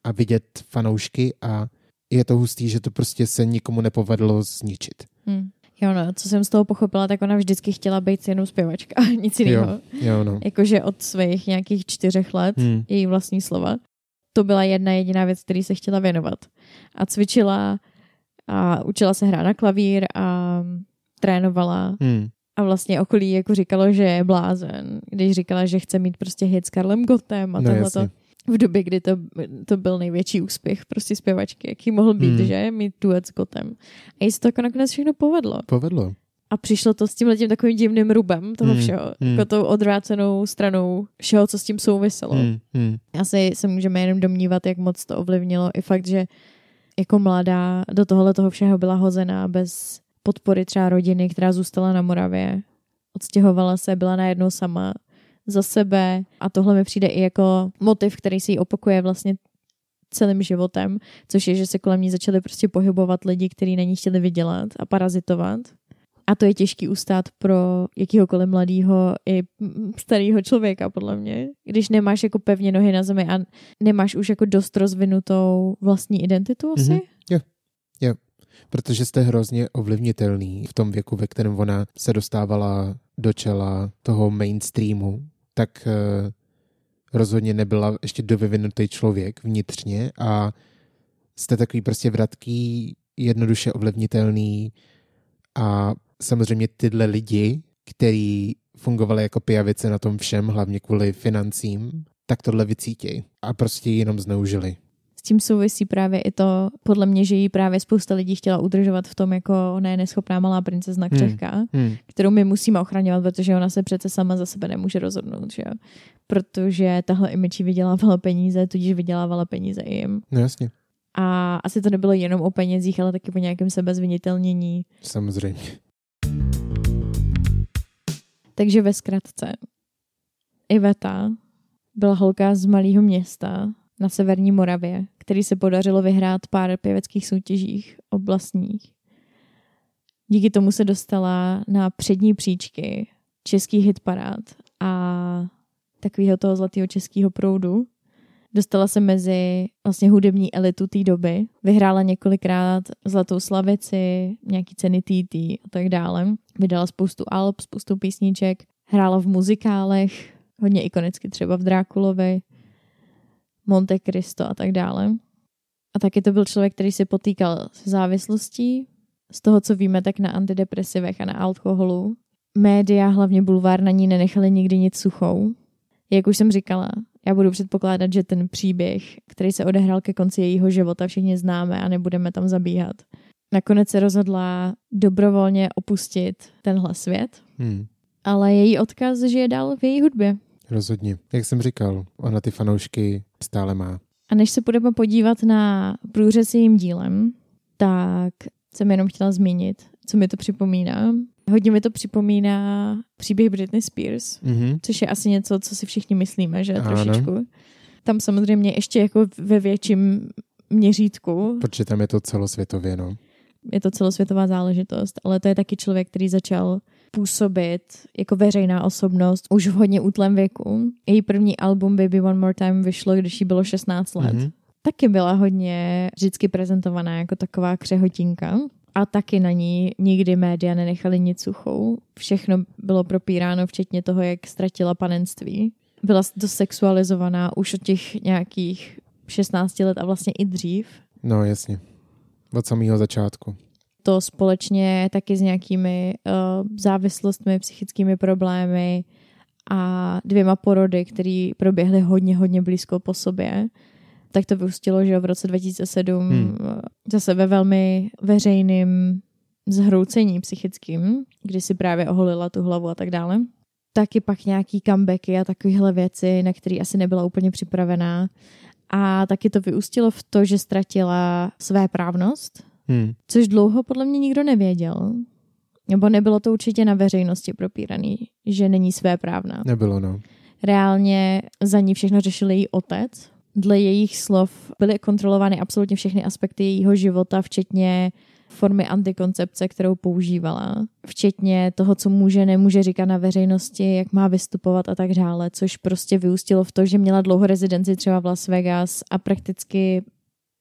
[0.06, 1.66] a vidět fanoušky a
[2.10, 5.04] je to hustý, že to prostě se nikomu nepovedlo zničit.
[5.26, 5.50] Hmm.
[5.80, 9.40] Jo, no, co jsem z toho pochopila, tak ona vždycky chtěla být jenom zpěvačka, nic
[9.40, 9.70] jiného.
[9.70, 10.40] Jo, jo, no.
[10.44, 12.84] Jakože od svých nějakých čtyřech let, hmm.
[12.88, 13.76] její vlastní slova.
[14.32, 16.38] To byla jedna jediná věc, který se chtěla věnovat.
[16.94, 17.78] A cvičila
[18.46, 20.62] a učila se hrát na klavír a
[21.20, 21.96] trénovala.
[22.00, 22.28] Hmm.
[22.56, 26.66] A vlastně okolí jako říkalo, že je blázen, když říkala, že chce mít prostě hit
[26.66, 28.08] s Karlem Gottem a no, tohleto.
[28.48, 29.16] V době, kdy to,
[29.64, 32.46] to byl největší úspěch prostě zpěvačky, jaký mohl být, hmm.
[32.46, 32.70] že?
[32.70, 33.76] Mít duet s Gotem.
[34.20, 35.60] A jí se to jako nakonec všechno povedlo.
[35.66, 36.12] Povedlo.
[36.50, 38.82] A přišlo to s tím letím takovým divným rubem toho hmm.
[38.82, 39.14] všeho.
[39.20, 39.32] Hmm.
[39.32, 42.34] Jako tou odvrácenou stranou všeho, co s tím souviselo.
[42.34, 42.58] Hmm.
[42.74, 42.96] Hmm.
[43.20, 45.70] Asi se můžeme jenom domnívat, jak moc to ovlivnilo.
[45.74, 46.26] I fakt, že
[46.98, 52.02] jako mladá do tohohle toho všeho byla hozená bez podpory třeba rodiny, která zůstala na
[52.02, 52.62] Moravě.
[53.16, 54.94] Odstěhovala se, byla najednou sama
[55.46, 59.34] za sebe a tohle mi přijde i jako motiv, který si ji opakuje vlastně
[60.10, 63.96] celým životem, což je, že se kolem ní začaly prostě pohybovat lidi, kteří na ní
[63.96, 65.60] chtěli vydělat a parazitovat.
[66.26, 69.42] A to je těžký ustát pro jakýhokoliv mladého i
[69.96, 71.48] starého člověka, podle mě.
[71.64, 73.38] Když nemáš jako pevně nohy na zemi a
[73.82, 76.90] nemáš už jako dost rozvinutou vlastní identitu asi.
[76.90, 77.00] Mm-hmm.
[77.30, 77.38] Jo,
[78.00, 78.14] jo.
[78.70, 84.30] Protože jste hrozně ovlivnitelný v tom věku, ve kterém ona se dostávala do čela toho
[84.30, 85.22] mainstreamu,
[85.58, 86.30] tak uh,
[87.12, 90.52] rozhodně nebyla ještě dovyvinutý člověk vnitřně a
[91.36, 94.72] jste takový prostě vratký, jednoduše ovlivnitelný
[95.54, 102.42] a samozřejmě tyhle lidi, kteří fungovali jako pijavice na tom všem, hlavně kvůli financím, tak
[102.42, 104.76] tohle vycítějí a prostě jenom zneužili.
[105.26, 109.14] Tím souvisí právě i to, podle mě, že jí právě spousta lidí chtěla udržovat v
[109.14, 111.18] tom, jako ona je neschopná malá princezna hmm.
[111.18, 111.66] křehká, hmm.
[111.72, 111.96] Hmm.
[112.06, 115.72] kterou my musíme ochraňovat, protože ona se přece sama za sebe nemůže rozhodnout, že jo?
[116.26, 120.22] Protože tahle imiči vydělávala peníze, tudíž vydělávala peníze i jim.
[120.30, 120.70] No jasně.
[121.18, 124.84] A asi to nebylo jenom o penězích, ale taky o nějakém sebezvinitelnění.
[125.02, 125.62] Samozřejmě.
[128.54, 129.52] Takže ve zkratce.
[130.68, 131.30] Iveta
[131.94, 133.68] byla holka z malého města
[134.00, 138.92] na severní Moravě, který se podařilo vyhrát pár pěveckých soutěžích oblastních.
[140.28, 143.08] Díky tomu se dostala na přední příčky
[143.44, 144.40] český hitparád
[144.80, 145.46] a
[146.00, 147.86] takového toho zlatého českého proudu.
[148.54, 151.46] Dostala se mezi vlastně hudební elitu té doby.
[151.62, 156.36] Vyhrála několikrát Zlatou slavici, nějaký ceny TT a tak dále.
[156.58, 158.62] Vydala spoustu alb, spoustu písniček.
[158.88, 162.40] Hrála v muzikálech, hodně ikonicky třeba v Drákulovi,
[163.66, 165.12] Monte Cristo a tak dále.
[165.96, 168.86] A taky to byl člověk, který se potýkal s závislostí.
[169.32, 172.16] Z toho, co víme, tak na antidepresivech a na alkoholu.
[172.58, 175.50] Média, hlavně bulvár, na ní nenechali nikdy nic suchou.
[176.10, 176.88] Jak už jsem říkala,
[177.26, 181.80] já budu předpokládat, že ten příběh, který se odehrál ke konci jejího života, všichni známe
[181.80, 182.96] a nebudeme tam zabíhat.
[183.54, 187.86] Nakonec se rozhodla dobrovolně opustit tenhle svět, hmm.
[188.24, 190.36] ale její odkaz žije dál v její hudbě.
[190.70, 191.18] Rozhodně.
[191.32, 194.00] Jak jsem říkal, ona ty fanoušky stále má.
[194.28, 197.32] A než se budeme podívat na průřez jejím dílem,
[197.76, 198.34] tak
[198.74, 201.14] jsem jenom chtěla zmínit, co mi to připomíná.
[201.50, 204.78] Hodně mi to připomíná příběh Britney Spears, mm-hmm.
[204.82, 207.04] což je asi něco, co si všichni myslíme, že ano.
[207.04, 207.46] trošičku.
[208.04, 210.28] Tam samozřejmě ještě jako ve větším
[210.70, 211.58] měřítku.
[211.60, 213.16] Protože tam je to celosvětově, no.
[213.72, 217.82] Je to celosvětová záležitost, ale to je taky člověk, který začal působit
[218.18, 220.92] jako veřejná osobnost už v hodně útlém věku.
[221.06, 224.34] Její první album Baby One More Time vyšlo, když jí bylo 16 let.
[224.34, 224.52] Mm-hmm.
[224.82, 228.58] Taky byla hodně vždycky prezentovaná jako taková křehotinka
[228.94, 231.98] a taky na ní nikdy média nenechali nic suchou.
[232.18, 235.72] Všechno bylo propíráno, včetně toho, jak ztratila panenství.
[236.02, 240.86] Byla dost sexualizovaná už od těch nějakých 16 let a vlastně i dřív.
[241.22, 241.80] No jasně,
[242.52, 243.56] od samého začátku.
[244.06, 249.04] To společně taky s nějakými uh, závislostmi, psychickými problémy
[249.70, 253.68] a dvěma porody, které proběhly hodně, hodně blízko po sobě
[254.36, 256.58] tak to vyústilo, že v roce 2007 hmm.
[257.12, 259.20] zase ve velmi veřejným
[259.68, 263.40] zhroucení psychickým, kdy si právě oholila tu hlavu a tak dále.
[263.92, 268.28] Taky pak nějaký comebacky a takovéhle věci, na které asi nebyla úplně připravená.
[268.90, 273.12] A taky to vyústilo v to, že ztratila své právnost, hmm.
[273.28, 275.14] což dlouho podle mě nikdo nevěděl.
[275.88, 279.62] Nebo nebylo to určitě na veřejnosti propíraný, že není své právna.
[279.66, 280.20] Nebylo, no.
[280.62, 286.64] Reálně za ní všechno řešil její otec, dle jejich slov byly kontrolovány absolutně všechny aspekty
[286.64, 288.12] jejího života, včetně
[288.48, 294.88] formy antikoncepce, kterou používala, včetně toho, co může, nemůže říkat na veřejnosti, jak má vystupovat
[294.88, 298.48] a tak dále, což prostě vyústilo v to, že měla dlouho rezidenci třeba v Las
[298.48, 300.02] Vegas a prakticky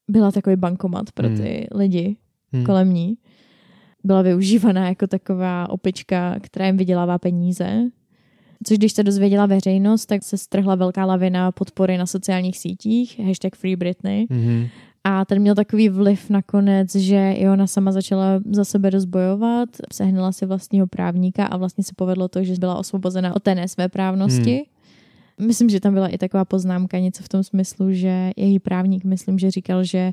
[0.07, 1.37] byla takový bankomat pro hmm.
[1.37, 1.79] ty hmm.
[1.79, 2.17] lidi
[2.53, 2.65] hmm.
[2.65, 3.17] kolem ní.
[4.03, 7.83] Byla využívaná jako taková opička, která jim vydělává peníze.
[8.63, 13.55] Což když se dozvěděla veřejnost, tak se strhla velká lavina podpory na sociálních sítích, hashtag
[13.55, 14.25] Free Britney.
[14.25, 14.69] Mm-hmm.
[15.03, 20.31] A ten měl takový vliv nakonec, že i ona sama začala za sebe rozbojovat, sehnala
[20.31, 24.53] si vlastního právníka a vlastně se povedlo to, že byla osvobozena od té nesvé právnosti.
[24.53, 24.74] Hmm.
[25.41, 29.39] Myslím, že tam byla i taková poznámka, něco v tom smyslu, že její právník, myslím,
[29.39, 30.11] že říkal, že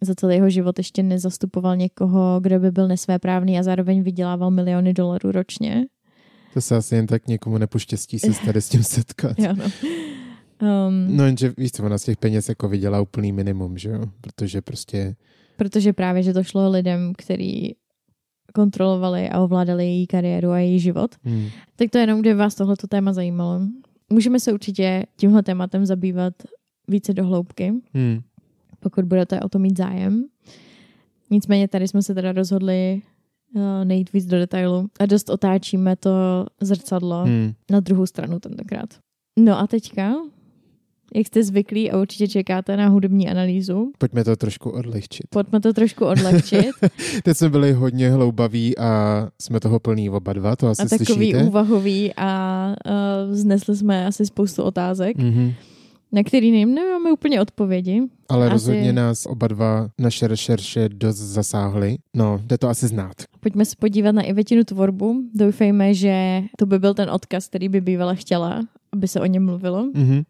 [0.00, 4.92] za celý jeho život ještě nezastupoval někoho, kdo by byl nesvéprávný a zároveň vydělával miliony
[4.92, 5.86] dolarů ročně.
[6.54, 9.38] To se asi jen tak někomu nepoštěstí se tady s tím setkat.
[9.38, 9.64] jo, no.
[10.62, 14.04] Um, no jenže víš co, ona z těch peněz jako vydělá úplný minimum, že jo?
[14.20, 15.16] Protože prostě...
[15.56, 17.70] Protože právě, že to šlo lidem, který
[18.54, 21.14] kontrolovali a ovládali její kariéru a její život.
[21.24, 21.48] Hmm.
[21.76, 23.60] Tak to jenom, kdyby vás tohleto téma zajímalo.
[24.14, 26.34] Můžeme se určitě tímhle tématem zabývat
[26.88, 28.20] více do hloubky, hmm.
[28.80, 30.24] pokud budete o to mít zájem.
[31.30, 33.02] Nicméně tady jsme se teda rozhodli
[33.54, 36.10] uh, nejít víc do detailu a dost otáčíme to
[36.60, 37.52] zrcadlo hmm.
[37.70, 38.94] na druhou stranu tentokrát.
[39.38, 40.14] No a teďka
[41.14, 43.92] jak jste zvyklí a určitě čekáte na hudební analýzu.
[43.98, 45.26] Pojďme to trošku odlehčit.
[45.30, 46.70] Pojďme to trošku odlehčit.
[47.22, 51.14] Teď jsme byli hodně hloubaví a jsme toho plní oba dva, to asi A takový
[51.14, 51.44] slyšíte.
[51.44, 55.16] úvahový a uh, znesli jsme asi spoustu otázek.
[55.18, 55.54] Mm-hmm
[56.14, 58.02] na který nemáme úplně odpovědi.
[58.28, 58.52] Ale asi...
[58.52, 61.96] rozhodně nás oba dva naše rešerše dost zasáhly.
[62.16, 63.12] No, jde to asi znát.
[63.40, 65.22] Pojďme se podívat na Ivetinu tvorbu.
[65.34, 69.44] Doufejme, že to by byl ten odkaz, který by bývala chtěla, aby se o něm
[69.44, 69.84] mluvilo.
[69.84, 70.24] Mm-hmm.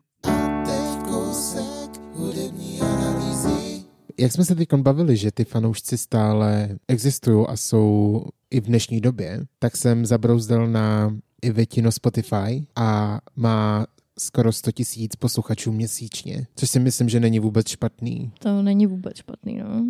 [4.19, 9.01] Jak jsme se teď bavili, že ty fanoušci stále existují a jsou i v dnešní
[9.01, 13.87] době, tak jsem zabrouzdal na Ivetino Spotify a má
[14.19, 18.33] skoro 100 tisíc posluchačů měsíčně, což si myslím, že není vůbec špatný.
[18.39, 19.87] To není vůbec špatný, no.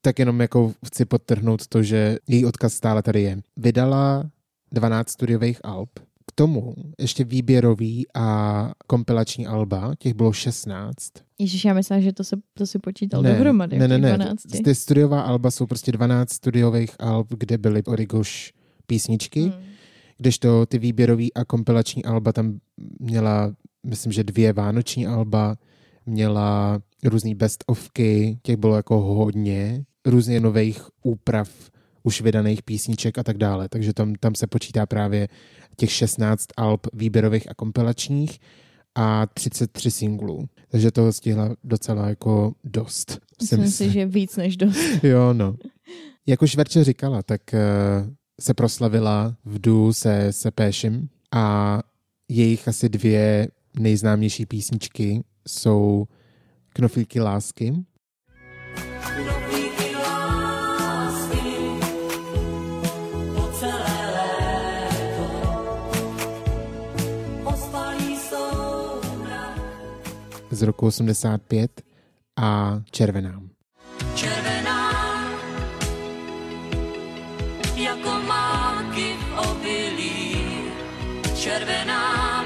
[0.00, 3.42] Tak jenom jako chci podtrhnout to, že její odkaz stále tady je.
[3.56, 4.30] Vydala
[4.72, 5.90] 12 studiových alb,
[6.32, 10.96] k tomu ještě výběrový a kompilační alba, těch bylo 16.
[11.38, 13.78] Ježíš, já myslím, že to, se, to si počítal ne, dohromady.
[13.78, 14.16] Ne, ne, ne.
[14.16, 14.42] 12.
[14.64, 18.52] Ty studiová alba jsou prostě 12 studiových alb, kde byly Origoš
[18.86, 19.52] písničky, hmm.
[20.18, 22.58] kdežto ty výběrový a kompilační alba tam
[23.00, 23.54] měla,
[23.86, 25.56] myslím, že dvě vánoční alba,
[26.06, 31.48] měla různý best ofky, těch bylo jako hodně, různě nových úprav
[32.02, 33.68] už vydaných písniček a tak dále.
[33.68, 35.28] Takže tam, tam se počítá právě
[35.76, 38.40] těch 16 alb výběrových a kompilačních
[38.94, 40.48] a 33 singlů.
[40.68, 43.18] Takže toho stihla docela jako dost.
[43.40, 44.78] Myslím si, že víc než dost.
[45.02, 45.56] jo, no.
[46.26, 51.78] Jak už Verče říkala, tak uh, se proslavila v du se Sepéšem a
[52.28, 56.06] jejich asi dvě nejznámější písničky jsou
[56.72, 57.74] Knoflíky lásky
[70.62, 71.82] z roku 85
[72.36, 73.42] a Červená.
[74.14, 74.92] Červená,
[77.76, 80.36] jako máky v obilí,
[81.34, 82.44] červená,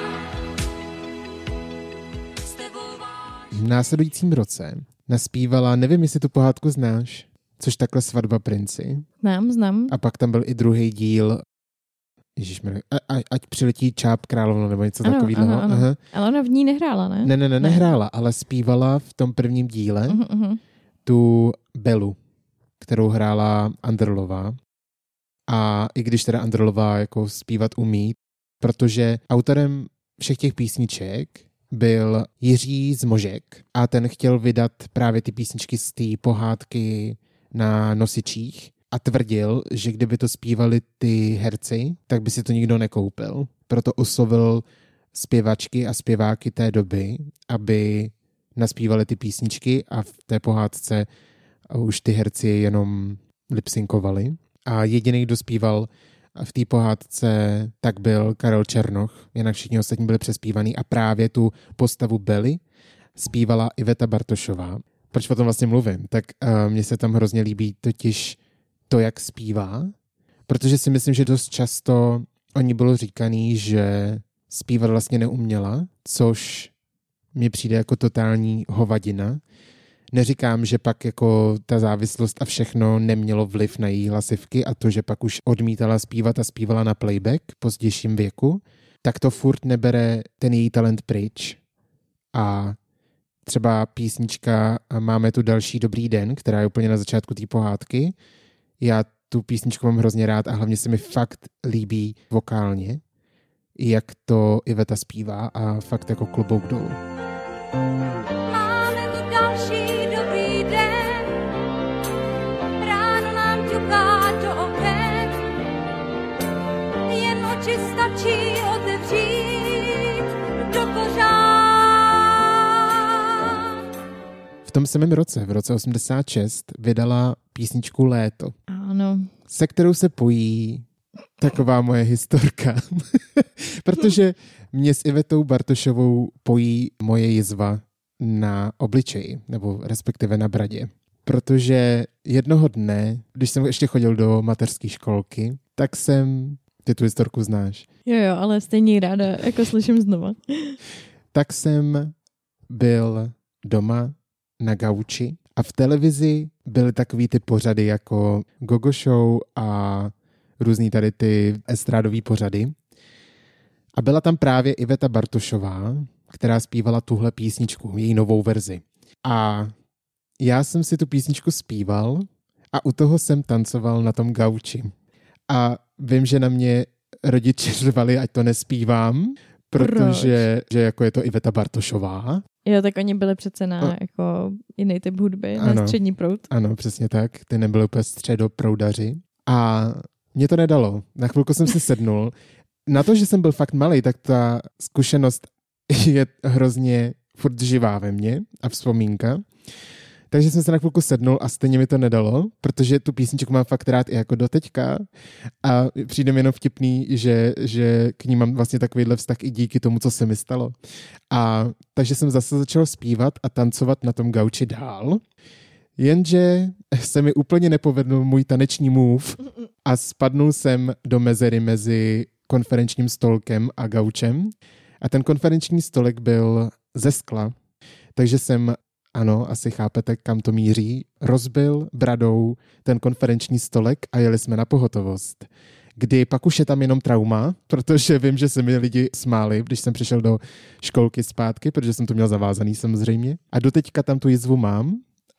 [3.52, 7.26] v následujícím roce naspívala, nevím, jestli tu pohádku znáš,
[7.58, 9.04] což takhle Svatba princi.
[9.20, 9.86] Znám, znám.
[9.90, 11.40] A pak tam byl i druhý díl
[12.38, 15.62] Ježíš a, ať přiletí Čáp královna nebo něco takového.
[16.12, 17.26] Ale ona v ní nehrála, ne?
[17.26, 20.58] Ne, ne, ne, nehrála, ale zpívala v tom prvním díle uh-huh, uh-huh.
[21.04, 22.16] tu Belu,
[22.80, 24.54] kterou hrála Andrlová.
[25.50, 28.14] A i když teda Andrlová jako zpívat umí,
[28.62, 29.86] protože autorem
[30.20, 31.28] všech těch písniček
[31.72, 37.16] byl Jiří Zmožek a ten chtěl vydat právě ty písničky z té pohádky
[37.54, 42.78] na nosičích a tvrdil, že kdyby to zpívali ty herci, tak by si to nikdo
[42.78, 43.44] nekoupil.
[43.68, 44.62] Proto oslovil
[45.12, 48.10] zpěvačky a zpěváky té doby, aby
[48.56, 51.06] naspívali ty písničky a v té pohádce
[51.78, 53.16] už ty herci jenom
[53.50, 54.34] lipsinkovali.
[54.66, 55.86] A jediný, kdo zpíval
[56.44, 57.28] v té pohádce,
[57.80, 62.56] tak byl Karel Černoch, jinak všichni ostatní byli přespívaný a právě tu postavu Belly
[63.16, 64.78] zpívala Iveta Bartošová.
[65.10, 66.06] Proč o tom vlastně mluvím?
[66.08, 68.38] Tak uh, mně se tam hrozně líbí totiž
[68.88, 69.86] to, jak zpívá,
[70.46, 72.22] protože si myslím, že dost často
[72.54, 74.18] o ní bylo říkaný, že
[74.50, 76.70] zpívat vlastně neuměla, což
[77.34, 79.38] mi přijde jako totální hovadina,
[80.12, 84.90] Neříkám, že pak jako ta závislost a všechno nemělo vliv na její hlasivky a to,
[84.90, 88.62] že pak už odmítala zpívat a zpívala na playback v pozdějším věku,
[89.02, 91.56] tak to furt nebere ten její talent pryč.
[92.34, 92.74] A
[93.44, 98.14] třeba písnička Máme tu další dobrý den, která je úplně na začátku té pohádky.
[98.80, 103.00] Já tu písničku mám hrozně rád a hlavně se mi fakt líbí vokálně,
[103.78, 106.90] jak to Iveta zpívá a fakt jako klobouk dolů.
[108.52, 111.24] Máme tu další dobrý den,
[112.86, 115.30] ráno nám ťuká do oken,
[117.10, 120.26] jen oči stačí otevřít
[120.74, 121.56] do pořád.
[124.64, 128.50] V tom samém roce, v roce 86, vydala písničku Léto.
[128.66, 129.20] Ano.
[129.48, 130.84] Se kterou se pojí
[131.40, 132.76] taková moje historka.
[133.84, 134.34] Protože
[134.72, 137.80] mě s Ivetou Bartošovou pojí moje jizva
[138.20, 140.88] na obličeji, nebo respektive na bradě.
[141.24, 147.42] Protože jednoho dne, když jsem ještě chodil do mateřské školky, tak jsem, ty tu historku
[147.42, 147.86] znáš.
[148.06, 150.32] Jo, jo, ale stejně ráda, jako slyším znova.
[151.32, 152.12] tak jsem
[152.70, 153.32] byl
[153.64, 154.12] doma
[154.60, 160.10] na gauči a v televizi byly takový ty pořady jako Gogo Show a
[160.60, 162.72] různý tady ty estrádové pořady.
[163.94, 165.96] A byla tam právě Iveta Bartošová,
[166.28, 168.80] která zpívala tuhle písničku, její novou verzi.
[169.24, 169.68] A
[170.40, 172.20] já jsem si tu písničku zpíval
[172.72, 174.92] a u toho jsem tancoval na tom gauči.
[175.48, 176.86] A vím, že na mě
[177.24, 179.34] rodiče řvali, ať to nespívám,
[179.78, 182.42] protože že jako je to Iveta Bartošová.
[182.64, 183.96] Jo, tak oni byli přece na no.
[184.00, 186.40] jako jiný typ hudby, ano, na střední proud.
[186.50, 187.30] Ano, přesně tak.
[187.48, 189.14] Ty nebyly úplně středoproudaři.
[189.46, 189.86] A
[190.34, 191.02] mě to nedalo.
[191.14, 192.30] Na chvilku jsem si sednul.
[192.88, 195.46] Na to, že jsem byl fakt malý, tak ta zkušenost
[196.06, 199.38] je hrozně furt živá ve mně a vzpomínka.
[200.30, 203.64] Takže jsem se na chvilku sednul a stejně mi to nedalo, protože tu písničku mám
[203.64, 204.98] fakt rád i jako doteďka.
[205.62, 209.80] A přijde mi jenom vtipný, že, že k ní mám vlastně takovýhle vztah i díky
[209.80, 210.70] tomu, co se mi stalo.
[211.30, 215.18] A takže jsem zase začal zpívat a tancovat na tom gauči dál,
[215.98, 219.24] jenže se mi úplně nepovedl můj taneční move
[219.84, 224.50] a spadnul jsem do mezery mezi konferenčním stolkem a gaučem.
[225.02, 227.52] A ten konferenční stolek byl ze skla,
[228.14, 228.74] takže jsem
[229.16, 234.64] ano, asi chápete, kam to míří, rozbil bradou ten konferenční stolek a jeli jsme na
[234.64, 235.46] pohotovost.
[235.94, 239.80] Kdy pak už je tam jenom trauma, protože vím, že se mi lidi smáli, když
[239.80, 240.38] jsem přišel do
[240.82, 243.38] školky zpátky, protože jsem to měl zavázaný samozřejmě.
[243.52, 244.96] A doteďka tam tu jizvu mám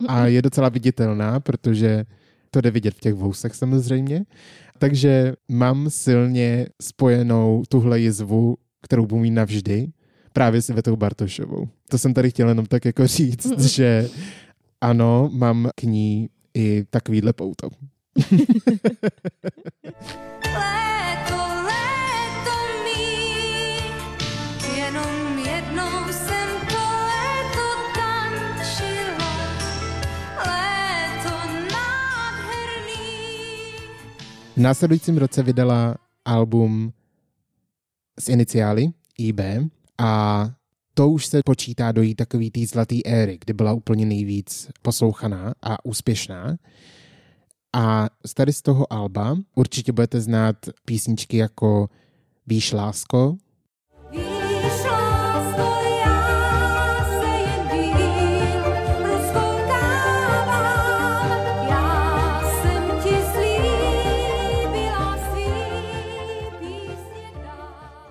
[0.08, 2.06] a je docela viditelná, protože
[2.52, 4.26] to jde vidět v těch vousech samozřejmě.
[4.78, 9.88] Takže mám silně spojenou tuhle jizvu, kterou budu mít navždy
[10.38, 11.67] právě s Ivetou Bartošovou.
[11.89, 14.10] To jsem tady chtěl jenom tak jako říct, že
[14.82, 17.69] ano, mám k ní i takovýhle pouto.
[34.56, 35.95] V následujícím roce vydala
[36.26, 36.93] album
[38.19, 39.39] s iniciály IB
[39.97, 40.43] a
[40.93, 45.53] to už se počítá do jí takový té zlatý éry, kdy byla úplně nejvíc poslouchaná
[45.62, 46.57] a úspěšná.
[47.75, 50.55] A tady z toho alba určitě budete znát
[50.86, 51.89] písničky jako
[52.47, 53.38] Víš lásko,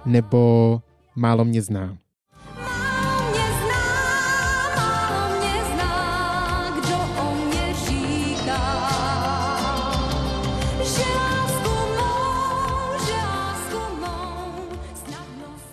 [0.06, 0.82] nebo
[1.16, 1.98] málo mě zná.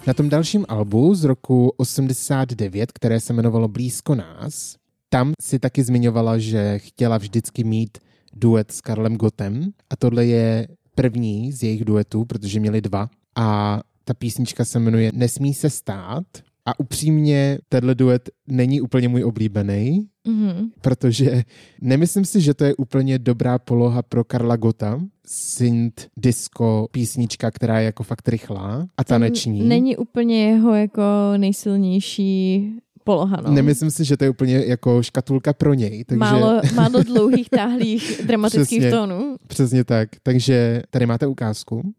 [0.08, 4.76] Na tom dalším albu z roku 89, které se jmenovalo Blízko nás,
[5.10, 7.98] tam si taky zmiňovala, že chtěla vždycky mít
[8.34, 9.72] duet s Karlem Gotem.
[9.90, 13.10] A tohle je první z jejich duetů, protože měli dva.
[13.36, 16.24] A ta písnička se jmenuje Nesmí se stát
[16.66, 20.70] a upřímně tenhle duet není úplně můj oblíbený, mm-hmm.
[20.82, 21.44] protože
[21.82, 27.80] nemyslím si, že to je úplně dobrá poloha pro Karla Gota, synth, disco, písnička, která
[27.80, 29.62] je jako fakt rychlá a taneční.
[29.62, 31.02] Není úplně jeho jako
[31.38, 32.70] nejsilnější
[33.04, 33.42] poloha.
[33.42, 33.52] No.
[33.52, 36.04] Nemyslím si, že to je úplně jako škatulka pro něj.
[36.04, 36.20] Takže...
[36.20, 39.36] Málo, málo dlouhých, táhlých, dramatických přesně, tónů.
[39.48, 40.10] Přesně tak.
[40.24, 41.94] Takže tady máte ukázku.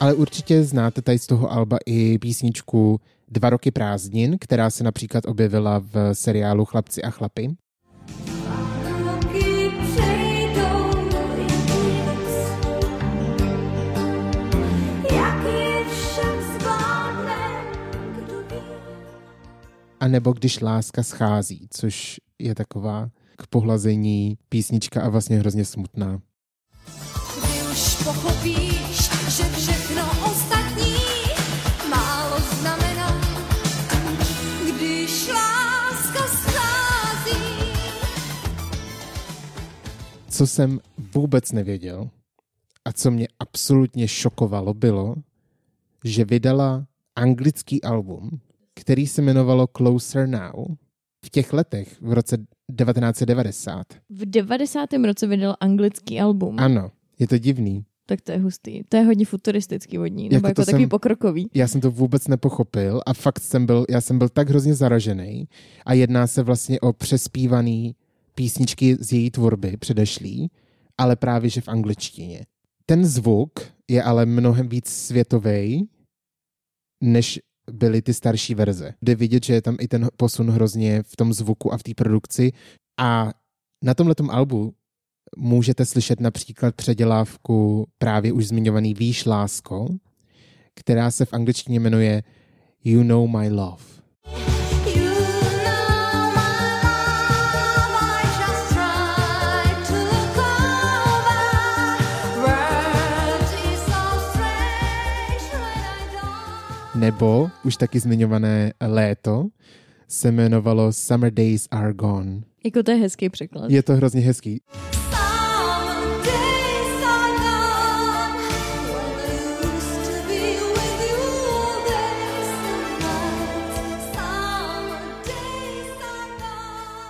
[0.00, 5.26] Ale určitě znáte tady z toho alba i písničku Dva roky prázdnin, která se například
[5.26, 7.56] objevila v seriálu Chlapci a chlapy.
[20.00, 26.20] A nebo když láska schází, což je taková k pohlazení písnička a vlastně hrozně smutná.
[27.44, 29.05] Kdy už pochopíš,
[29.36, 30.94] že všechno ostatní
[31.90, 33.20] málo znamená,
[34.76, 37.40] když láska schází.
[40.28, 40.80] Co jsem
[41.14, 42.10] vůbec nevěděl
[42.84, 45.14] a co mě absolutně šokovalo bylo,
[46.04, 48.40] že vydala anglický album,
[48.74, 50.66] který se jmenovalo Closer Now.
[51.24, 53.86] V těch letech, v roce 1990.
[54.10, 54.88] V 90.
[55.06, 56.56] roce vydal anglický album.
[56.58, 57.84] Ano, je to divný.
[58.06, 58.82] Tak to je hustý.
[58.88, 61.50] To je hodně futuristický vodní, nebo jako, jako takový jsem, pokrokový.
[61.54, 65.48] Já jsem to vůbec nepochopil a fakt jsem byl, já jsem byl tak hrozně zaražený
[65.86, 67.94] a jedná se vlastně o přespívaný
[68.34, 70.50] písničky z její tvorby předešlý,
[70.98, 72.40] ale právě že v angličtině.
[72.86, 73.50] Ten zvuk
[73.90, 75.88] je ale mnohem víc světový,
[77.02, 77.40] než
[77.70, 78.94] byly ty starší verze.
[79.02, 81.94] Jde vidět, že je tam i ten posun hrozně v tom zvuku a v té
[81.94, 82.52] produkci.
[83.00, 83.32] A
[83.84, 84.74] na tomhle albu
[85.36, 89.88] můžete slyšet například předělávku právě už zmiňovaný Víš lásko,
[90.74, 92.22] která se v angličtině jmenuje
[92.84, 93.96] You Know My Love.
[106.96, 109.46] nebo už taky zmiňované léto
[110.08, 112.42] se jmenovalo Summer Days Are Gone.
[112.66, 113.70] Jako to je hezký překlad.
[113.70, 114.60] Je to hrozně hezký.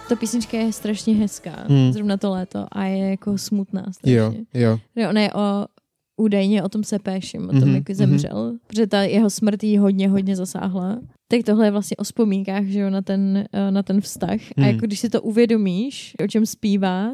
[0.08, 1.92] Ta písnička je strašně hezká, hmm.
[1.92, 4.14] zrovna to léto, a je jako smutná strašně.
[4.14, 4.78] Jo, jo.
[5.08, 5.66] Ona je o
[6.16, 8.58] údajně o tom Sepéšim, o tom, mm-hmm, jak zemřel, mm-hmm.
[8.66, 10.98] protože ta jeho smrt jí hodně, hodně zasáhla.
[11.28, 14.40] Tak tohle je vlastně o vzpomínkách, že jo, na ten, eh, na ten vztah.
[14.56, 14.64] Mm.
[14.64, 17.12] A jako když si to uvědomíš, o čem zpívá,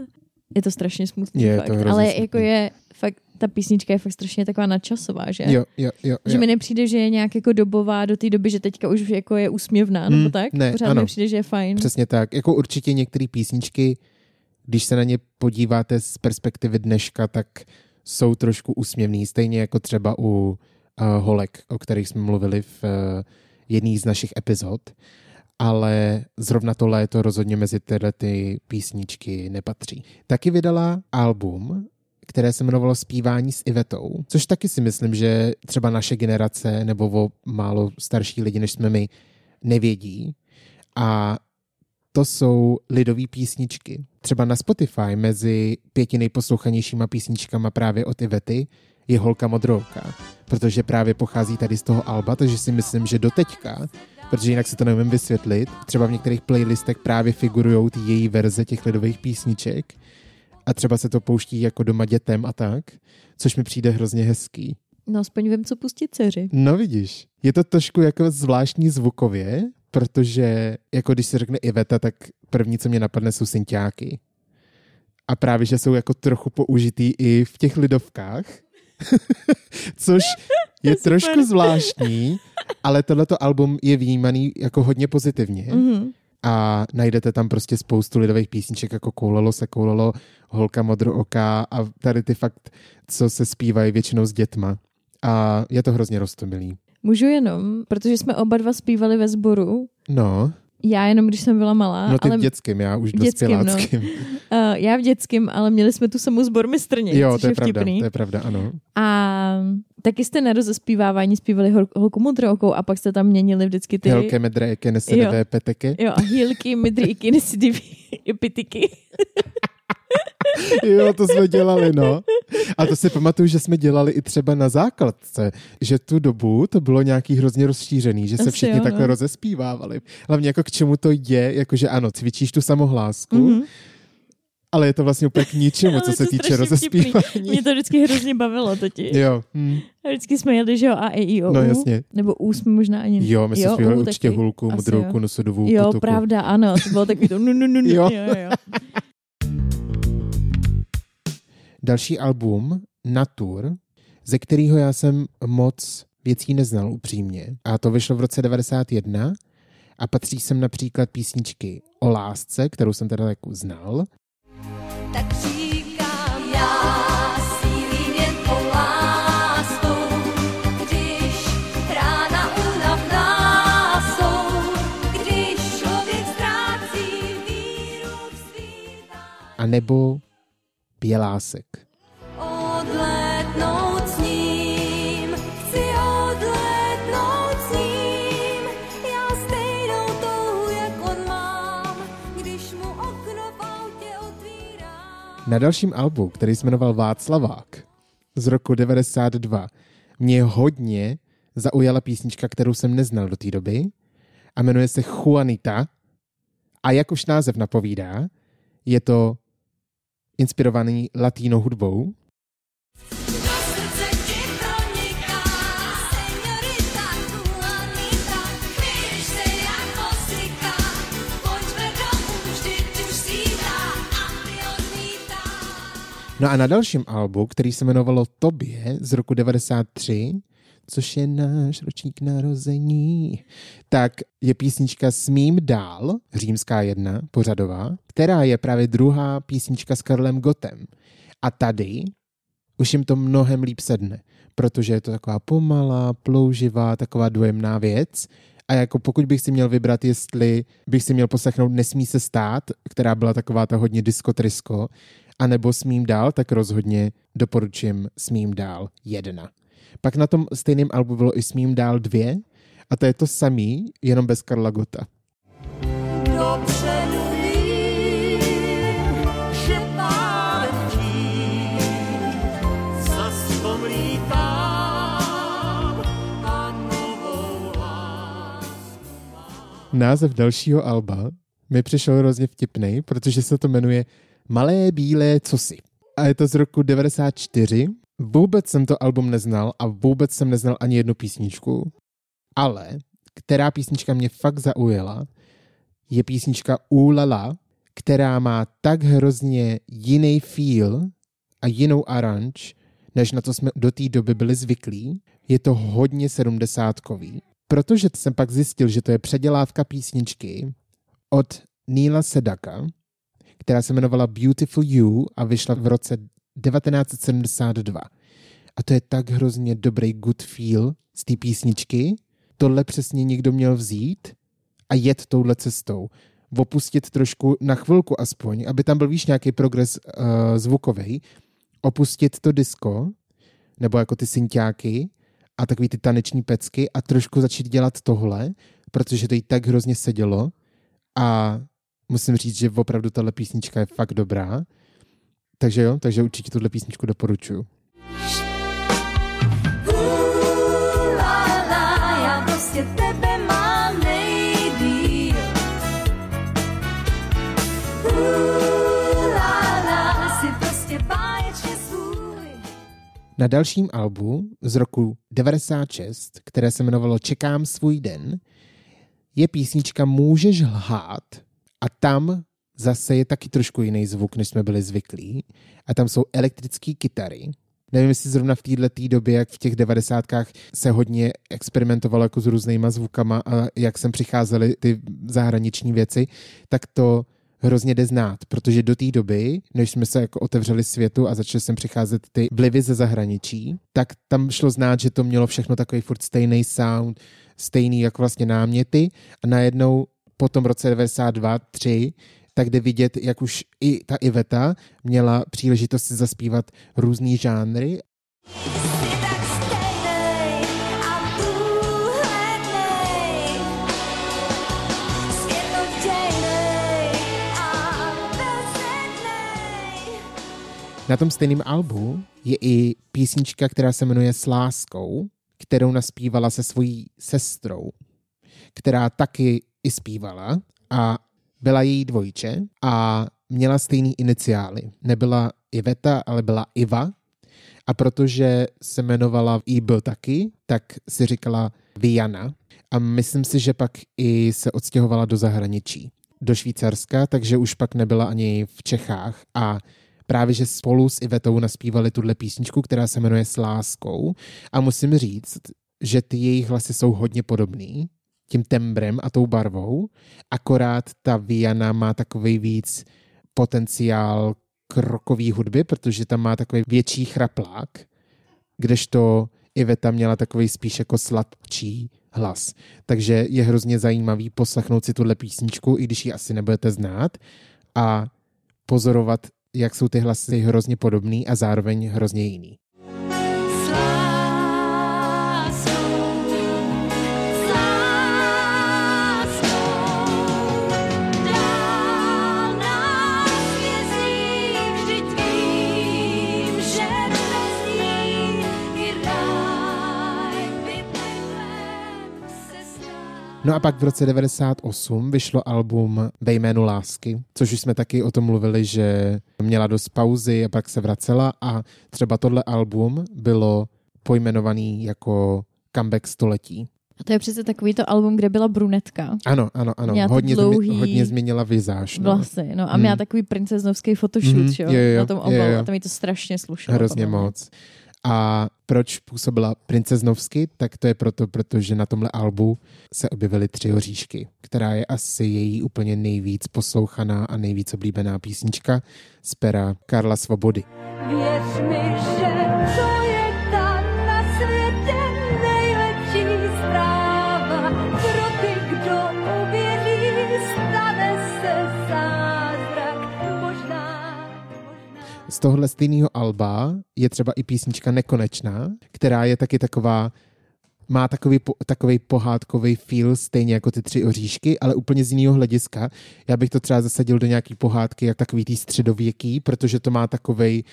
[0.55, 1.67] je to strašně smutný je fakt.
[1.67, 2.21] To Ale smutný.
[2.21, 5.45] jako je fakt ta písnička je fakt strašně taková nadčasová, že?
[5.47, 8.61] Jo, jo, jo, Že mi nepřijde, že je nějak jako dobová do té doby, že
[8.61, 10.53] teďka už jako je úsměvná, mm, nebo tak?
[10.53, 11.01] Ne, Pořád ano.
[11.01, 11.77] mi přijde, že je fajn.
[11.77, 12.35] Přesně tak.
[12.35, 13.97] Jako určitě některé písničky,
[14.67, 17.47] když se na ně podíváte z perspektivy dneška, tak
[18.05, 20.57] jsou trošku úsměvný, stejně jako třeba u uh,
[21.19, 23.23] holek, o kterých jsme mluvili v uh,
[23.73, 24.81] jedné z našich epizod,
[25.59, 30.05] ale zrovna to léto rozhodně mezi tyhle ty písničky nepatří.
[30.27, 31.87] Taky vydala album,
[32.27, 37.11] které se jmenovalo Spívání s Ivetou, což taky si myslím, že třeba naše generace nebo
[37.25, 39.09] o málo starší lidi, než jsme my,
[39.65, 40.35] nevědí.
[40.97, 41.39] A
[42.13, 44.05] to jsou lidové písničky.
[44.21, 48.67] Třeba na Spotify mezi pěti nejposlouchanějšíma písničkama právě od Ivety
[49.09, 53.87] je Holka modrouka, protože právě pochází tady z toho alba, takže si myslím, že doteďka,
[54.31, 58.65] protože jinak si to nevím vysvětlit, třeba v některých playlistech právě figurují ty její verze
[58.65, 59.95] těch lidových písniček
[60.67, 62.85] a třeba se to pouští jako doma dětem a tak,
[63.39, 64.77] což mi přijde hrozně hezký.
[65.07, 66.49] No aspoň vím, co pustit dceři.
[66.53, 72.15] No vidíš, je to trošku jako zvláštní zvukově, protože jako když se řekne Iveta, tak
[72.51, 74.19] první, co mě napadne, jsou synťáky.
[75.29, 78.45] A právě, že jsou jako trochu použitý i v těch lidovkách,
[79.97, 80.23] což
[80.83, 82.39] je trošku zvláštní,
[82.85, 85.65] ale tohleto album je vnímaný jako hodně pozitivně.
[85.65, 86.13] Mm-hmm.
[86.43, 90.13] A najdete tam prostě spoustu lidových písniček, jako Koulelo se koulelo,
[90.49, 92.71] Holka modrooká a tady ty fakt,
[93.09, 94.79] co se zpívají většinou s dětma.
[95.23, 96.77] A je to hrozně roztomilý.
[97.03, 99.87] Můžu jenom, protože jsme oba dva zpívali ve sboru.
[100.09, 100.53] No.
[100.85, 102.13] Já jenom, když jsem byla malá.
[102.13, 102.39] No ty ale...
[102.39, 104.03] v dětském, já už v dospěláckém.
[104.03, 104.09] No.
[104.09, 107.85] Uh, já v dětském, ale měli jsme tu samou zbormistrně, Jo, to je, je pravda,
[107.85, 108.73] to je pravda, ano.
[108.95, 109.59] A
[110.03, 114.09] taky jste na rozespívávání zpívali hol, holku modrookou a pak jste tam měnili vždycky ty...
[114.09, 115.97] Helke medrejke nesedevé peteky.
[115.99, 117.79] Jo, a hýlky medrejky nesedevé
[118.41, 118.91] pitiky.
[120.83, 122.21] jo, to jsme dělali, no.
[122.79, 125.51] A to si pamatuju, že jsme dělali i třeba na základce,
[125.81, 129.07] že tu dobu to bylo nějaký hrozně rozšířený, že se Asi všichni jo, takhle no.
[129.07, 130.01] rozespívávali.
[130.29, 133.63] Hlavně jako k čemu to je, jakože ano, cvičíš tu samohlásku, mm-hmm.
[134.75, 137.41] Ale je to vlastně úplně k ničemu, co se týče rozespívání.
[137.41, 139.17] Mě to vždycky hrozně bavilo totiž.
[139.17, 139.43] Jo.
[139.55, 139.79] Hm.
[140.05, 142.03] A vždycky jsme jeli, že jo, A, E, I, O, No jasně.
[142.15, 143.31] Nebo U jsme možná ani...
[143.31, 144.37] Jo, my jsme zpívali určitě taky.
[144.37, 146.01] hulku, mudrouku, nosodovou Jo, potuku.
[146.01, 147.89] pravda, ano, to bylo takový to nu, nu, nu, nu.
[147.89, 148.11] Jo.
[148.13, 148.51] jo, jo.
[151.85, 153.77] Další album, Natur,
[154.25, 157.57] ze kterého já jsem moc věcí neznal upřímně.
[157.65, 159.33] A to vyšlo v roce 91
[159.99, 164.05] a patří sem například písničky o lásce, kterou jsem teda jako znal.
[165.13, 166.93] Tak říkám já
[179.63, 180.21] a nebo
[181.03, 181.67] Bělásek.
[182.39, 185.83] Odletnout s ním, chci
[186.19, 188.63] odletnout s ním,
[189.11, 191.97] já stejnou touhu, jak on mám,
[192.41, 195.45] když mu okno v autě otvírám.
[195.47, 197.87] Na dalším albu, který se jmenoval Václavák
[198.37, 199.67] z roku 92,
[200.19, 201.19] mě hodně
[201.57, 203.85] zaujala písnička, kterou jsem neznal do té doby
[204.57, 205.87] a jmenuje se Juanita
[206.83, 208.29] a jak už název napovídá,
[208.85, 209.37] je to
[210.43, 212.13] inspirovaný latínou hudbou.
[226.41, 230.33] No a na dalším albu, který se jmenovalo Tobě z roku 93,
[230.87, 233.45] což je náš ročník narození,
[233.89, 240.41] tak je písnička Smím dál, římská jedna, pořadová, která je právě druhá písnička s Karlem
[240.41, 240.85] Gotem.
[241.43, 242.05] A tady
[242.79, 244.23] už jim to mnohem líp sedne,
[244.55, 248.27] protože je to taková pomalá, plouživá, taková dojemná věc.
[248.69, 252.65] A jako pokud bych si měl vybrat, jestli bych si měl poslechnout Nesmí se stát,
[252.91, 254.89] která byla taková ta hodně diskotrisko,
[255.39, 259.51] anebo Smím dál, tak rozhodně doporučím Smím dál jedna.
[260.01, 262.37] Pak na tom stejném albu bylo i Smím dál dvě
[262.91, 265.07] a to je to samý, jenom bez Karla Gota.
[279.93, 281.31] Název dalšího alba
[281.71, 284.05] mi přišel hrozně vtipný, protože se to jmenuje
[284.49, 285.79] Malé bílé cosi.
[286.17, 287.89] A je to z roku 94
[288.19, 291.93] Vůbec jsem to album neznal a vůbec jsem neznal ani jednu písničku,
[292.57, 292.99] ale
[293.35, 295.27] která písnička mě fakt zaujala,
[296.11, 297.57] je písnička Ulala,
[297.95, 301.09] která má tak hrozně jiný feel
[301.63, 302.75] a jinou aranž,
[303.15, 305.23] než na to jsme do té doby byli zvyklí.
[305.49, 310.75] Je to hodně sedmdesátkový, protože jsem pak zjistil, že to je předělávka písničky
[311.31, 312.87] od Neila Sedaka,
[313.59, 316.17] která se jmenovala Beautiful You a vyšla v roce
[316.61, 318.01] 1972.
[318.77, 322.15] A to je tak hrozně dobrý good feel z té písničky.
[322.57, 324.29] Tohle přesně někdo měl vzít
[324.89, 326.09] a jet touhle cestou.
[326.57, 330.25] Opustit trošku na chvilku aspoň, aby tam byl víš nějaký progres uh,
[330.59, 331.23] zvukový.
[331.83, 333.11] Opustit to disco,
[333.81, 335.11] nebo jako ty synťáky
[335.59, 338.51] a takový ty taneční pecky a trošku začít dělat tohle,
[338.91, 340.51] protože to jí tak hrozně sedělo
[341.19, 341.61] a
[342.09, 344.63] musím říct, že opravdu tahle písnička je fakt dobrá
[345.63, 347.67] takže jo, takže určitě tuhle písničku doporučuju.
[363.39, 368.41] Na dalším albu z roku 96, které se jmenovalo Čekám svůj den,
[369.37, 371.25] je písnička Můžeš lhát
[371.81, 372.45] a tam
[372.83, 375.45] zase je taky trošku jiný zvuk, než jsme byli zvyklí.
[375.87, 377.51] A tam jsou elektrické kytary.
[377.93, 382.47] Nevím, jestli zrovna v této době, jak v těch devadesátkách se hodně experimentovalo jako s
[382.47, 386.27] různýma zvukama a jak sem přicházely ty zahraniční věci,
[386.69, 387.27] tak to
[387.59, 391.61] hrozně jde znát, protože do té doby, než jsme se jako otevřeli světu a začaly
[391.61, 396.01] sem přicházet ty vlivy ze zahraničí, tak tam šlo znát, že to mělo všechno takový
[396.01, 397.21] furt stejný sound,
[397.57, 399.11] stejný jako vlastně náměty
[399.45, 400.07] a najednou
[400.37, 402.13] po tom roce 92, 3
[402.55, 404.75] tak jde vidět, jak už i ta Iveta
[405.05, 407.99] měla příležitost si zaspívat různý žánry.
[421.09, 425.27] Na tom stejném albu je i písnička, která se jmenuje S láskou,
[425.59, 427.91] kterou naspívala se svojí sestrou,
[428.75, 431.19] která taky i zpívala a
[431.63, 434.83] byla její dvojče a měla stejný iniciály.
[435.03, 437.11] Nebyla Iveta, ale byla Iva.
[437.87, 442.55] A protože se jmenovala I byl taky, tak si říkala Viana.
[442.91, 446.11] A myslím si, že pak i se odstěhovala do zahraničí,
[446.41, 449.43] do Švýcarska, takže už pak nebyla ani v Čechách.
[449.55, 449.79] A
[450.27, 454.35] právě, že spolu s Ivetou naspívali tuhle písničku, která se jmenuje S láskou.
[454.73, 455.59] A musím říct,
[456.03, 458.09] že ty jejich hlasy jsou hodně podobný
[458.53, 460.09] tím tembrem a tou barvou,
[460.51, 463.05] akorát ta Viana má takový víc
[463.55, 464.55] potenciál
[464.93, 467.89] krokový hudby, protože tam má takový větší chraplák,
[468.79, 472.75] kdežto Iveta měla takový spíš jako sladčí hlas.
[473.07, 477.39] Takže je hrozně zajímavý poslechnout si tuhle písničku, i když ji asi nebudete znát,
[477.95, 478.27] a
[478.87, 482.79] pozorovat, jak jsou ty hlasy hrozně podobný a zároveň hrozně jiný.
[503.65, 508.23] No a pak v roce 98 vyšlo album Ve jménu lásky, což už jsme taky
[508.23, 513.25] o tom mluvili, že měla dost pauzy a pak se vracela a třeba tohle album
[513.35, 513.87] bylo
[514.23, 515.65] pojmenovaný jako
[515.97, 516.89] comeback století.
[517.21, 519.39] A to je přece takový to album, kde byla brunetka.
[519.47, 520.15] Ano, ano, ano.
[520.29, 520.89] hodně, dlouhý...
[520.89, 522.19] zmi, hodně změnila vizáž.
[522.19, 522.37] No.
[522.37, 522.93] Vlasy, no.
[522.93, 523.19] A měla hmm.
[523.19, 525.75] takový princeznovský photoshoot, mm, jo, jo, na tom obalu.
[525.81, 526.95] A tam mi to strašně slušelo.
[526.95, 527.71] Hrozně moc.
[528.25, 532.79] A proč působila princeznovsky, tak to je proto, protože na tomhle albu
[533.15, 539.03] se objevily tři oříšky, která je asi její úplně nejvíc poslouchaná a nejvíc oblíbená písnička
[539.43, 540.85] z pera Karla Svobody.
[541.29, 542.47] Věř mi, že
[542.97, 543.22] to
[555.53, 560.33] z tohle stejného alba je třeba i písnička Nekonečná, která je taky taková
[561.09, 566.09] má takový, takový pohádkový feel, stejně jako ty tři oříšky, ale úplně z jiného hlediska.
[566.49, 570.27] Já bych to třeba zasadil do nějaký pohádky, jak takový tý středověký, protože to má
[570.27, 570.85] takový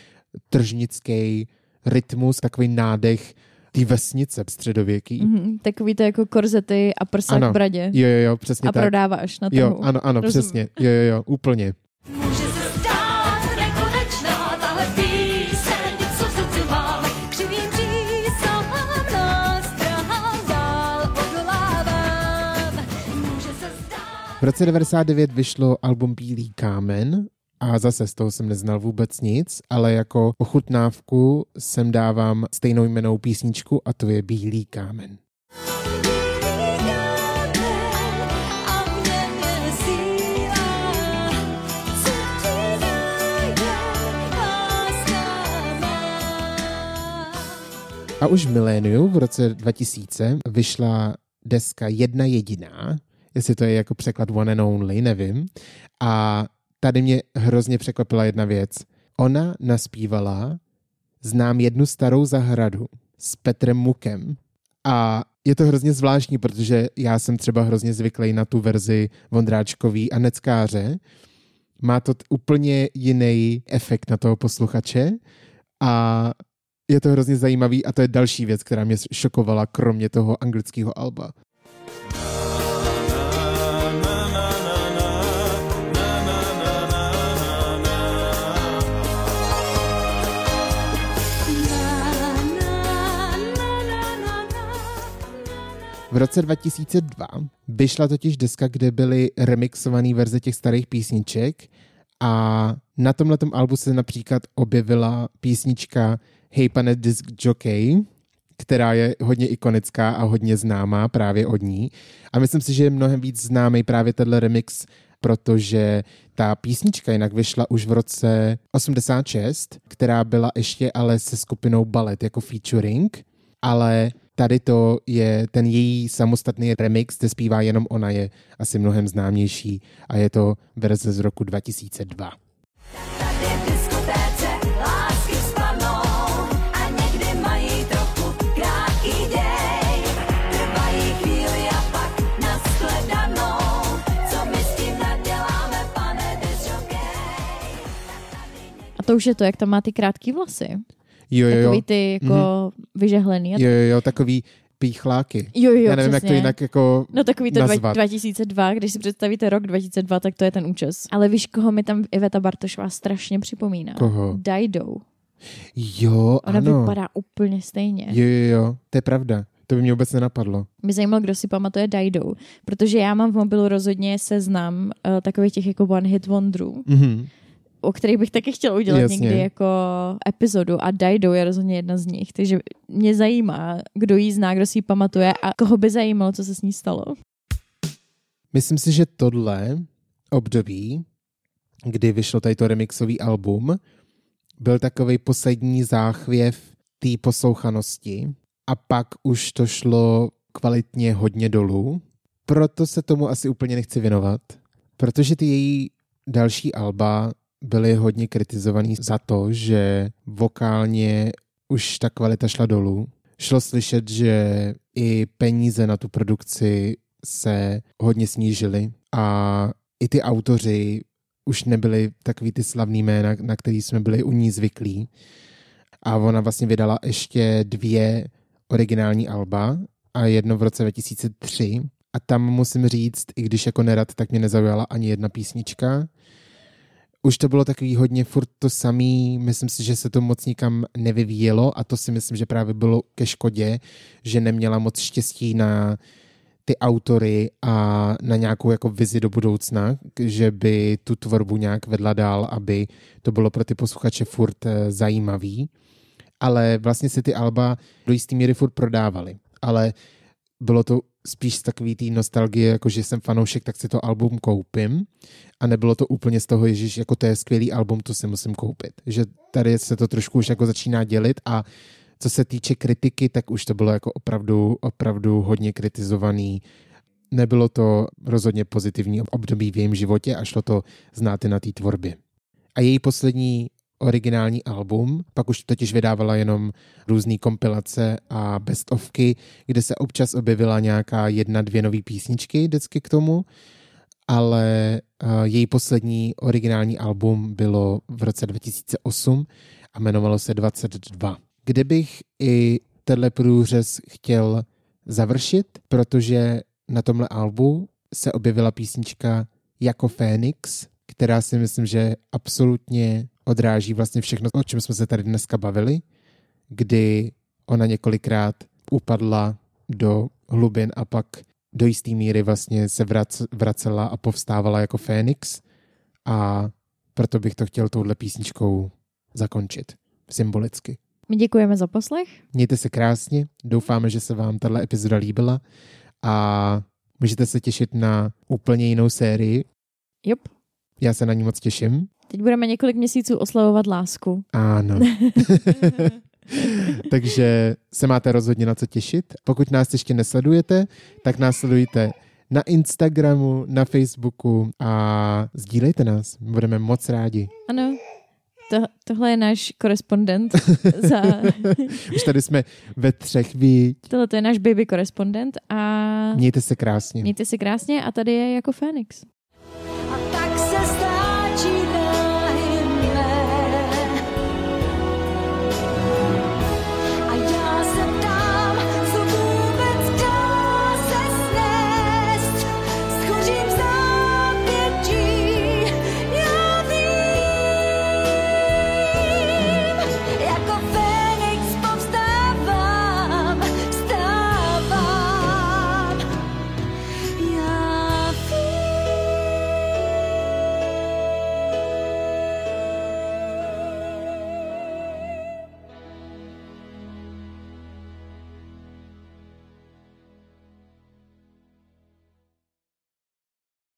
[0.49, 1.47] tržnický
[1.86, 3.34] rytmus, takový nádech
[3.72, 5.22] ty vesnice středověký.
[5.22, 7.91] Mm-hmm, takový to jako korzety a prsa ano, v bradě.
[7.93, 8.82] Jo, jo, jo, přesně a tak.
[8.82, 9.62] A prodáváš na trhu.
[9.62, 10.41] Jo, ano, ano, Rozumím.
[10.41, 10.68] přesně.
[10.80, 11.74] Jo, jo, jo, úplně.
[24.40, 27.28] V roce 99 vyšlo album Bílý kámen
[27.60, 33.18] a zase z toho jsem neznal vůbec nic, ale jako ochutnávku sem dávám stejnou jmenou
[33.18, 35.18] písničku a to je Bílý kámen.
[48.22, 51.16] A už v miléniu v roce 2000 vyšla
[51.46, 52.96] deska Jedna jediná,
[53.36, 55.46] jestli to je jako překlad one and only, nevím.
[56.00, 56.46] A
[56.80, 58.76] tady mě hrozně překvapila jedna věc.
[59.18, 60.60] Ona naspívala
[61.22, 62.86] Znám jednu starou zahradu
[63.18, 64.38] s Petrem Mukem.
[64.84, 70.12] A je to hrozně zvláštní, protože já jsem třeba hrozně zvyklý na tu verzi Vondráčkový
[70.12, 70.96] a Neckáře.
[71.82, 75.12] Má to t- úplně jiný efekt na toho posluchače
[75.80, 76.34] a
[76.92, 81.00] je to hrozně zajímavý a to je další věc, která mě šokovala, kromě toho anglického
[81.00, 81.32] alba.
[96.12, 97.28] V roce 2002
[97.68, 101.68] vyšla totiž deska, kde byly remixované verze těch starých písniček
[102.20, 106.20] a na tomhle albu se například objevila písnička
[106.51, 108.03] Hey pane disc jockey,
[108.57, 111.91] která je hodně ikonická a hodně známá právě od ní.
[112.34, 114.86] A myslím si, že je mnohem víc známý právě tenhle remix,
[115.22, 116.03] protože
[116.36, 122.24] ta písnička jinak vyšla už v roce 86, která byla ještě ale se skupinou Ballet
[122.24, 123.26] jako featuring,
[123.62, 128.30] ale Tady to je ten její samostatný remix, kde zpívá jenom ona, je
[128.60, 132.32] asi mnohem známější a je to verze z roku 2002.
[149.00, 150.68] A to už je to, jak tam má ty krátké vlasy.
[151.32, 151.62] Jo, jo, jo.
[151.64, 152.72] Takový ty jako mm-hmm.
[152.96, 153.52] vyžehlený.
[153.52, 154.44] Jo, jo, jo, takový
[154.80, 155.52] píchláky.
[155.56, 156.28] Jo, jo, Já nevím, přesně.
[156.28, 157.94] jak to jinak jako No takový to nazvat.
[157.96, 161.08] 2002, když si představíte rok 2002, tak to je ten účes.
[161.12, 163.94] Ale víš, koho mi tam Iveta Bartošová strašně připomíná?
[163.94, 164.38] Koho?
[164.38, 164.96] Dido.
[165.76, 166.80] Jo, Ona ano.
[166.80, 168.08] vypadá úplně stejně.
[168.10, 169.46] Jo, jo, jo, to je pravda.
[169.68, 170.66] To by mě vůbec nenapadlo.
[170.82, 172.22] Mě zajímalo, kdo si pamatuje Dido,
[172.66, 176.84] protože já mám v mobilu rozhodně seznam uh, takových těch jako one hit wonderů.
[176.88, 177.28] Mm-hmm
[177.82, 179.18] o kterých bych taky chtěla udělat Jasně.
[179.18, 179.66] někdy jako
[180.28, 184.66] epizodu a Dido je rozhodně jedna z nich, takže mě zajímá, kdo jí zná, kdo
[184.66, 187.06] si ji pamatuje a koho by zajímalo, co se s ní stalo.
[188.54, 189.78] Myslím si, že tohle
[190.30, 191.06] období,
[191.86, 193.76] kdy vyšlo tady to remixový album,
[194.60, 196.60] byl takový poslední záchvěv
[197.00, 198.34] té poslouchanosti
[198.68, 202.02] a pak už to šlo kvalitně hodně dolů.
[202.46, 204.42] Proto se tomu asi úplně nechci věnovat,
[204.98, 205.92] protože ty její
[206.28, 211.32] další alba byly hodně kritizovaný za to, že vokálně
[211.70, 213.07] už ta kvalita šla dolů.
[213.39, 221.01] Šlo slyšet, že i peníze na tu produkci se hodně snížily a i ty autoři
[221.45, 225.10] už nebyli takový ty slavný jména, na který jsme byli u ní zvyklí.
[226.03, 228.28] A ona vlastně vydala ještě dvě
[228.68, 229.78] originální alba
[230.14, 231.82] a jedno v roce 2003.
[232.14, 236.07] A tam musím říct, i když jako nerad, tak mě nezaujala ani jedna písnička.
[237.24, 240.86] Už to bylo takový hodně furt to samý, myslím si, že se to moc nikam
[240.97, 243.80] nevyvíjelo a to si myslím, že právě bylo ke škodě,
[244.24, 245.97] že neměla moc štěstí na
[246.65, 252.13] ty autory a na nějakou jako vizi do budoucna, že by tu tvorbu nějak vedla
[252.13, 252.88] dál, aby
[253.22, 255.70] to bylo pro ty posluchače furt eh, zajímavý.
[256.39, 259.36] Ale vlastně si ty alba do jistý míry furt prodávali.
[259.61, 259.93] Ale
[260.59, 264.38] bylo to spíš z takový té nostalgie, jako že jsem fanoušek, tak si to album
[264.38, 265.05] koupím.
[265.59, 268.55] A nebylo to úplně z toho, že jako to je skvělý album, to si musím
[268.55, 268.91] koupit.
[269.05, 271.63] Že tady se to trošku už jako začíná dělit a
[272.20, 276.61] co se týče kritiky, tak už to bylo jako opravdu, opravdu hodně kritizovaný.
[277.32, 282.15] Nebylo to rozhodně pozitivní období v jejím životě a šlo to znát na té tvorbě.
[282.76, 283.70] A její poslední
[284.00, 286.72] originální album, pak už totiž vydávala jenom
[287.08, 289.36] různé kompilace a bestovky,
[289.66, 293.45] kde se občas objevila nějaká jedna, dvě nové písničky vždycky k tomu,
[294.28, 299.45] ale uh, její poslední originální album bylo v roce 2008
[299.93, 301.38] a jmenovalo se 22
[301.70, 304.64] kde bych i tenhle průřez chtěl
[305.06, 309.47] završit, protože na tomhle albu se objevila písnička
[309.80, 315.24] Jako Fénix, která si myslím, že absolutně odráží vlastně všechno, o čem jsme se tady
[315.24, 316.00] dneska bavili,
[316.70, 317.32] kdy
[317.66, 318.56] ona několikrát
[318.91, 319.58] upadla
[319.89, 321.26] do hlubin a pak
[321.74, 323.06] do jisté míry vlastně se
[323.52, 325.62] vracela a povstávala jako Fénix
[326.26, 326.70] a
[327.14, 328.91] proto bych to chtěl touhle písničkou
[329.34, 329.93] zakončit
[330.30, 330.97] symbolicky.
[331.30, 332.28] My děkujeme za poslech.
[332.54, 335.62] Mějte se krásně, doufáme, že se vám tahle epizoda líbila
[336.22, 336.82] a
[337.20, 339.66] můžete se těšit na úplně jinou sérii.
[340.26, 340.59] Jup.
[341.02, 342.08] Já se na ní moc těším.
[342.28, 344.43] Teď budeme několik měsíců oslavovat lásku.
[344.54, 345.00] Ano.
[347.12, 349.26] Takže se máte rozhodně na co těšit.
[349.43, 350.86] Pokud nás ještě nesledujete,
[351.24, 352.12] tak nás sledujte
[352.52, 356.38] na Instagramu, na Facebooku a sdílejte nás.
[356.41, 357.47] Budeme moc rádi.
[357.70, 357.97] Ano,
[358.70, 360.56] to, tohle je náš korespondent.
[361.10, 361.22] za...
[362.16, 362.64] Už tady jsme
[362.97, 363.97] ve třech, víc.
[364.10, 366.34] Tohle to je náš baby korespondent a...
[366.36, 367.22] Mějte se krásně.
[367.22, 369.26] Mějte se krásně a tady je jako Fénix.